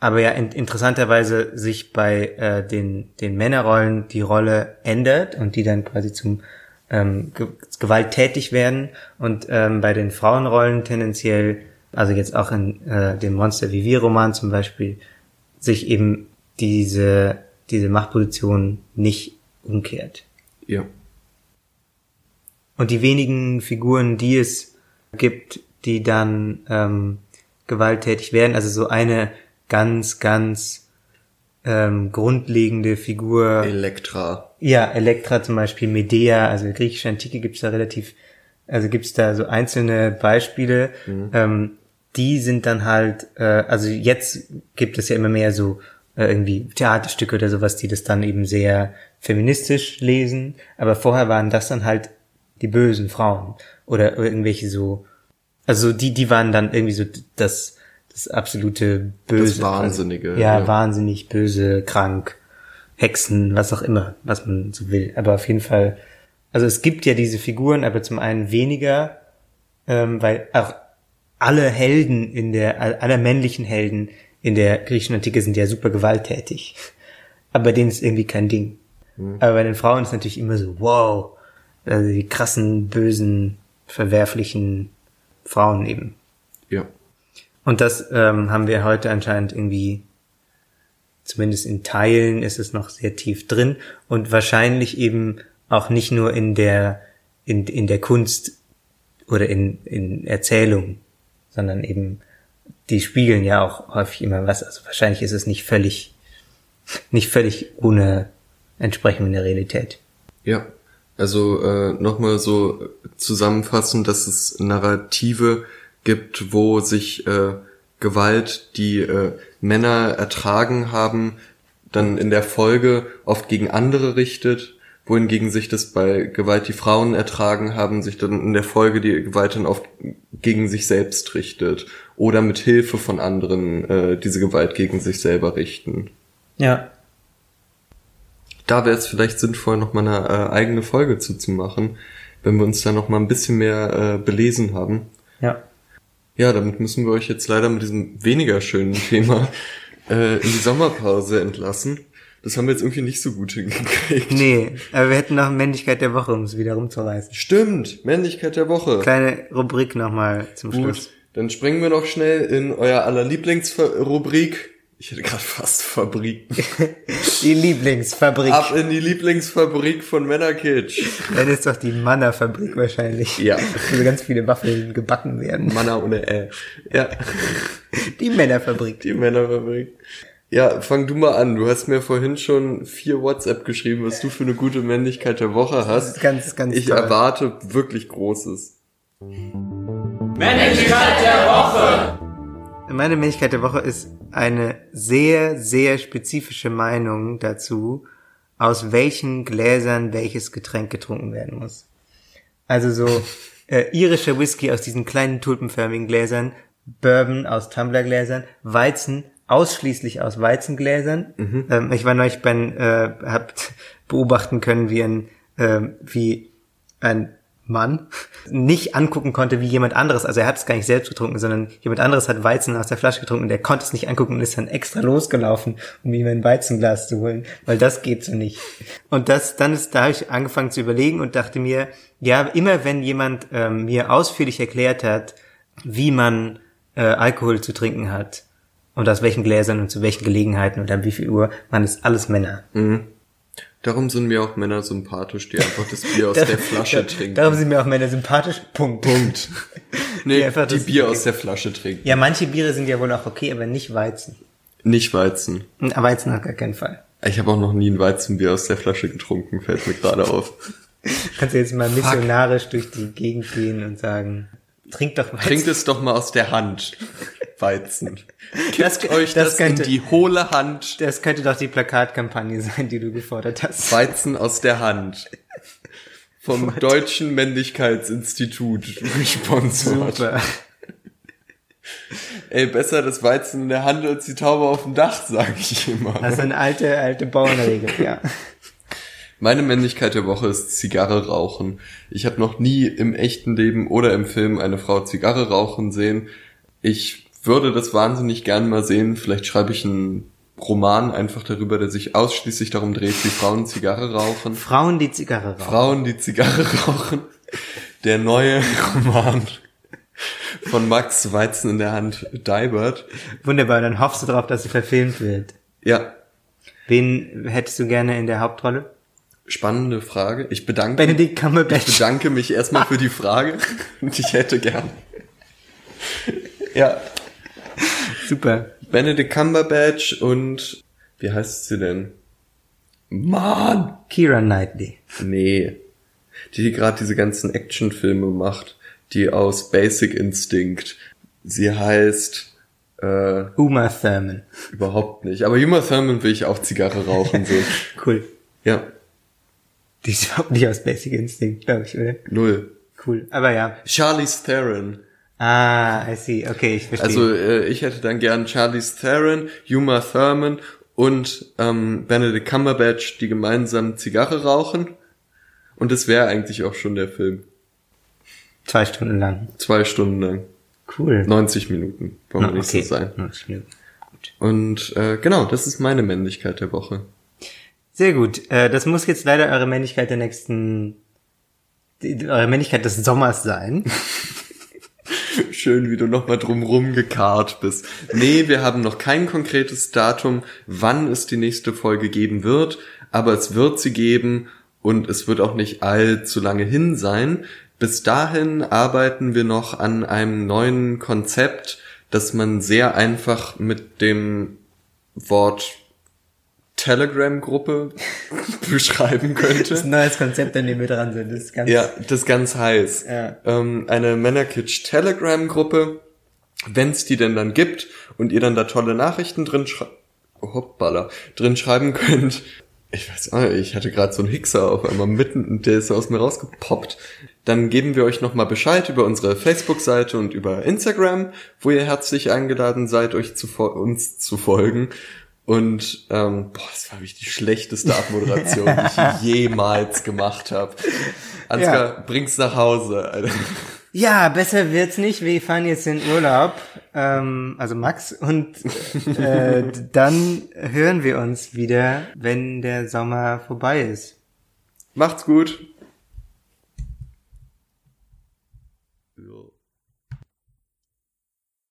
[0.00, 5.62] aber ja in, interessanterweise sich bei äh, den, den Männerrollen die Rolle ändert und die
[5.62, 6.40] dann quasi zum
[6.90, 7.46] ähm, ge
[7.78, 8.88] gewalttätig werden
[9.18, 14.34] und ähm, bei den Frauenrollen tendenziell, also jetzt auch in äh, dem Monster wir Roman
[14.34, 14.98] zum Beispiel,
[15.62, 16.26] sich eben
[16.58, 17.38] diese,
[17.70, 20.24] diese Machtposition nicht umkehrt.
[20.66, 20.84] Ja.
[22.76, 24.74] Und die wenigen Figuren, die es
[25.16, 27.18] gibt, die dann ähm,
[27.68, 29.30] gewalttätig werden, also so eine
[29.68, 30.88] ganz, ganz
[31.64, 33.62] ähm, grundlegende Figur.
[33.64, 34.50] Elektra.
[34.58, 38.14] Ja, Elektra zum Beispiel, Medea, also griechischen Antike gibt's da relativ,
[38.66, 40.90] also gibt's da so einzelne Beispiele,
[41.32, 41.78] ähm,
[42.16, 45.80] die sind dann halt, äh, also jetzt gibt es ja immer mehr so
[46.16, 51.50] äh, irgendwie Theaterstücke oder sowas, die das dann eben sehr feministisch lesen, aber vorher waren
[51.50, 52.10] das dann halt
[52.60, 53.54] die bösen Frauen
[53.86, 55.06] oder irgendwelche so,
[55.66, 57.04] also die, die waren dann irgendwie so
[57.36, 57.78] das,
[58.10, 59.54] das absolute Böse.
[59.54, 60.66] Das Wahnsinnige, Ja, ja.
[60.66, 62.36] wahnsinnig, böse, krank,
[62.96, 65.12] Hexen, was auch immer, was man so will.
[65.16, 65.96] Aber auf jeden Fall,
[66.52, 69.18] also es gibt ja diese Figuren, aber zum einen weniger,
[69.86, 70.74] ähm, weil auch
[71.42, 74.10] alle Helden in der, alle männlichen Helden
[74.42, 76.74] in der griechischen Antike sind ja super gewalttätig.
[77.52, 78.78] Aber bei denen ist irgendwie kein Ding.
[79.40, 81.36] Aber bei den Frauen ist natürlich immer so, wow,
[81.84, 84.90] also die krassen, bösen, verwerflichen
[85.44, 86.14] Frauen eben.
[86.68, 86.86] Ja.
[87.64, 90.02] Und das ähm, haben wir heute anscheinend irgendwie,
[91.24, 93.76] zumindest in Teilen ist es noch sehr tief drin
[94.08, 95.38] und wahrscheinlich eben
[95.68, 97.02] auch nicht nur in der,
[97.44, 98.58] in, in der Kunst
[99.28, 100.98] oder in, in Erzählung,
[101.54, 102.20] sondern eben,
[102.90, 104.62] die spiegeln ja auch häufig immer was.
[104.62, 106.14] Also wahrscheinlich ist es nicht völlig,
[107.10, 108.28] nicht völlig ohne
[109.32, 109.98] der Realität.
[110.44, 110.66] Ja,
[111.16, 115.64] also äh, nochmal so zusammenfassen, dass es Narrative
[116.04, 117.54] gibt, wo sich äh,
[118.00, 121.36] Gewalt, die äh, Männer ertragen haben,
[121.92, 124.74] dann in der Folge oft gegen andere richtet,
[125.04, 129.24] wohingegen sich das bei Gewalt, die Frauen ertragen haben, sich dann in der Folge die
[129.24, 129.84] Gewalt dann oft
[130.40, 131.86] gegen sich selbst richtet
[132.16, 136.10] oder mit Hilfe von anderen äh, diese Gewalt gegen sich selber richten.
[136.58, 136.90] Ja.
[138.66, 141.98] da wäre es vielleicht sinnvoll, noch mal eine äh, eigene Folge zuzumachen,
[142.42, 145.06] wenn wir uns da noch mal ein bisschen mehr äh, belesen haben.
[145.40, 145.62] Ja.
[146.36, 149.48] Ja, damit müssen wir euch jetzt leider mit diesem weniger schönen Thema
[150.08, 152.00] äh, in die Sommerpause entlassen.
[152.42, 154.32] Das haben wir jetzt irgendwie nicht so gut hingekriegt.
[154.32, 157.32] Nee, aber wir hätten noch Männlichkeit der Woche, um es wieder rumzureißen.
[157.34, 158.98] Stimmt, Männlichkeit der Woche.
[158.98, 161.04] Kleine Rubrik nochmal zum Schluss.
[161.04, 164.70] Gut, dann springen wir noch schnell in euer aller Lieblingsrubrik.
[164.98, 166.48] Ich hätte gerade fast Fabrik.
[167.42, 168.52] Die Lieblingsfabrik.
[168.52, 171.00] Ab in die Lieblingsfabrik von Männerkitsch.
[171.34, 173.38] Dann ist doch die Manna-Fabrik wahrscheinlich.
[173.38, 173.56] Ja.
[173.92, 175.72] Wo ganz viele Waffeln gebacken werden.
[175.74, 176.50] Manna ohne Ä.
[176.92, 177.08] Ja.
[178.20, 179.00] Die Männerfabrik.
[179.00, 179.92] Die Männerfabrik.
[180.52, 181.56] Ja, fang du mal an.
[181.56, 185.54] Du hast mir vorhin schon vier WhatsApp geschrieben, was du für eine gute Männlichkeit der
[185.54, 186.20] Woche hast.
[186.20, 186.98] Ganz, ganz Ich toll.
[186.98, 188.76] erwarte wirklich Großes.
[192.90, 198.04] Meine Männlichkeit der Woche ist eine sehr, sehr spezifische Meinung dazu,
[198.58, 201.88] aus welchen Gläsern welches Getränk getrunken werden muss.
[202.68, 203.22] Also so
[203.68, 206.52] äh, irischer Whisky aus diesen kleinen tulpenförmigen Gläsern,
[207.00, 211.34] Bourbon aus Tumblergläsern, Weizen ausschließlich aus Weizengläsern.
[211.70, 213.72] Ähm, ich war neulich beim, äh, habt
[214.08, 215.28] beobachten können, wie ein,
[215.58, 216.50] ähm, wie
[217.00, 217.34] ein
[217.64, 218.08] Mann
[218.50, 220.24] nicht angucken konnte wie jemand anderes.
[220.24, 222.96] Also er hat es gar nicht selbst getrunken, sondern jemand anderes hat Weizen aus der
[222.96, 226.26] Flasche getrunken und er konnte es nicht angucken und ist dann extra losgelaufen, um ihm
[226.26, 228.58] ein Weizenglas zu holen, weil das geht so nicht.
[229.10, 231.88] Und das, dann ist, da habe ich angefangen zu überlegen und dachte mir,
[232.20, 235.34] ja, immer wenn jemand ähm, mir ausführlich erklärt hat,
[235.84, 236.58] wie man
[236.94, 238.44] äh, Alkohol zu trinken hat
[238.94, 242.04] und aus welchen Gläsern und zu welchen Gelegenheiten und an wie viel Uhr, man ist
[242.04, 242.64] alles Männer.
[243.82, 247.34] Darum sind mir auch Männer sympathisch, die einfach das Bier aus der Flasche trinken.
[247.34, 248.60] Darum sind mir auch Männer sympathisch.
[248.72, 249.02] Punkt.
[249.02, 249.48] Punkt.
[250.24, 252.06] Nee, Die einfach die das- Bier aus der Flasche trinken.
[252.06, 254.36] Ja, manche Biere sind ja wohl auch okay, aber nicht Weizen.
[254.84, 255.64] Nicht Weizen.
[255.80, 257.02] Aber Weizen auf gar keinen Fall.
[257.26, 260.52] Ich habe auch noch nie ein Weizenbier aus der Flasche getrunken, fällt mir gerade auf.
[261.38, 264.48] Kannst du jetzt mal missionarisch durch die Gegend gehen und sagen,
[264.92, 265.46] trink doch Weizen.
[265.46, 266.96] Trinkt es doch mal aus der Hand.
[267.58, 268.20] Weizen.
[268.78, 271.00] Das- Kippt euch das das, könnte- in die hohle Hand.
[271.00, 273.90] Das könnte doch die Plakatkampagne sein, die du gefordert hast.
[273.92, 275.30] Weizen aus der Hand.
[276.40, 280.16] Vom Deutschen Männlichkeitsinstitut gesponsert.
[280.16, 280.40] Super.
[282.50, 285.88] Ey, besser das Weizen in der Hand als die Taube auf dem Dach, sag ich
[285.88, 286.14] immer.
[286.20, 288.20] Das ist eine alte, alte Bauernregel, ja.
[289.42, 291.80] Meine Männlichkeit der Woche ist Zigarre rauchen.
[292.10, 296.28] Ich habe noch nie im echten Leben oder im Film eine Frau Zigarre rauchen sehen.
[296.80, 299.16] Ich würde das wahnsinnig gern mal sehen.
[299.16, 300.30] Vielleicht schreibe ich einen
[300.60, 304.54] Roman einfach darüber, der sich ausschließlich darum dreht, wie Frauen Zigarre rauchen.
[304.54, 305.60] Frauen, die Zigarre rauchen.
[305.60, 307.22] Frauen, die Zigarre rauchen.
[308.04, 308.62] Der neue
[308.94, 309.42] Roman
[310.70, 313.06] von Max Weizen in der Hand, Dybert.
[313.42, 315.54] Wunderbar, dann hoffst du darauf, dass sie verfilmt wird.
[315.82, 316.12] Ja,
[316.86, 318.90] Wen hättest du gerne in der Hauptrolle?
[319.52, 320.46] Spannende Frage.
[320.50, 321.86] Ich bedanke Benedict Ich Cumberbatch.
[321.86, 323.58] bedanke mich erstmal für die Frage
[324.00, 324.88] und ich hätte gern.
[326.74, 327.00] Ja,
[328.26, 328.70] Super.
[328.90, 330.82] Benedict Cumberbatch und
[331.18, 332.12] wie heißt sie denn?
[333.10, 333.98] Mann!
[334.08, 334.98] Kira Knightley.
[335.20, 335.76] Nee.
[336.54, 338.76] Die, die gerade diese ganzen Actionfilme macht,
[339.12, 340.96] die aus Basic Instinct.
[341.44, 342.54] Sie heißt
[343.02, 344.42] äh, Uma Thurman.
[344.72, 345.42] überhaupt nicht.
[345.42, 347.64] Aber Uma Thurman will ich auch Zigarre rauchen sehen.
[348.06, 348.24] Cool.
[348.64, 348.86] Ja,
[350.04, 352.14] Die ist überhaupt nicht aus Basic Instinct, glaube ich, oder?
[352.30, 352.76] null.
[353.04, 353.26] Cool.
[353.30, 353.76] Aber ja.
[353.84, 355.00] Charlize Theron.
[355.38, 356.48] Ah, I see.
[356.48, 357.08] Okay, ich verstehe.
[357.08, 360.60] Also äh, ich hätte dann gern Charlize Theron, Uma Thurman
[360.94, 364.88] und ähm, Benedict Cumberbatch, die gemeinsam Zigarre rauchen.
[365.74, 367.42] Und das wäre eigentlich auch schon der Film.
[368.66, 369.48] Zwei Stunden lang.
[369.56, 370.44] Zwei Stunden lang.
[370.96, 371.24] Cool.
[371.26, 372.18] 90 Minuten.
[372.30, 373.10] Wollen wir nicht so sein.
[373.16, 373.70] 90 Minuten.
[374.38, 377.00] Und äh, genau, das ist meine Männlichkeit der Woche.
[377.92, 378.50] Sehr gut.
[378.50, 380.96] Äh, das muss jetzt leider eure Männlichkeit der nächsten,
[382.02, 383.84] eure Männlichkeit des Sommers sein.
[385.50, 387.86] Schön, wie du nochmal drumrum gekarrt bist.
[388.12, 392.78] Nee, wir haben noch kein konkretes Datum, wann es die nächste Folge geben wird,
[393.10, 394.48] aber es wird sie geben
[394.80, 397.44] und es wird auch nicht allzu lange hin sein.
[397.78, 401.78] Bis dahin arbeiten wir noch an einem neuen Konzept,
[402.10, 404.58] das man sehr einfach mit dem
[405.14, 405.81] Wort
[406.82, 407.90] Telegram-Gruppe
[408.70, 409.70] beschreiben könnte.
[409.70, 411.30] Das ist ein neues Konzept, an dem wir dran sind.
[411.30, 413.04] Das ist ganz, Ja, das ist ganz heiß.
[413.08, 413.36] Ja.
[413.44, 416.00] Ähm, eine Männerkitsch Telegram-Gruppe,
[416.66, 417.86] wenn es die denn dann gibt
[418.18, 419.92] und ihr dann da tolle Nachrichten drin schreibt,
[420.40, 422.42] hoppala, drin schreiben könnt.
[422.90, 425.90] Ich weiß auch nicht, ich hatte gerade so einen Hickser auf einmal mitten, der ist
[425.90, 426.98] aus mir rausgepoppt.
[427.44, 432.30] Dann geben wir euch nochmal Bescheid über unsere Facebook-Seite und über Instagram, wo ihr herzlich
[432.30, 434.90] eingeladen seid, euch zu uns zu folgen.
[435.52, 440.74] Und ähm, boah, das war wirklich die schlechteste Abmoderation, die ich jemals gemacht habe.
[441.50, 442.04] Ansgar, Ja.
[442.06, 443.10] bring's nach Hause.
[443.12, 443.28] Alter.
[443.92, 445.20] Ja, besser wird's nicht.
[445.20, 446.54] Wir fahren jetzt in Urlaub,
[446.94, 448.56] ähm, also Max, und
[449.18, 454.16] äh, dann hören wir uns wieder, wenn der Sommer vorbei ist.
[454.94, 455.60] Macht's gut.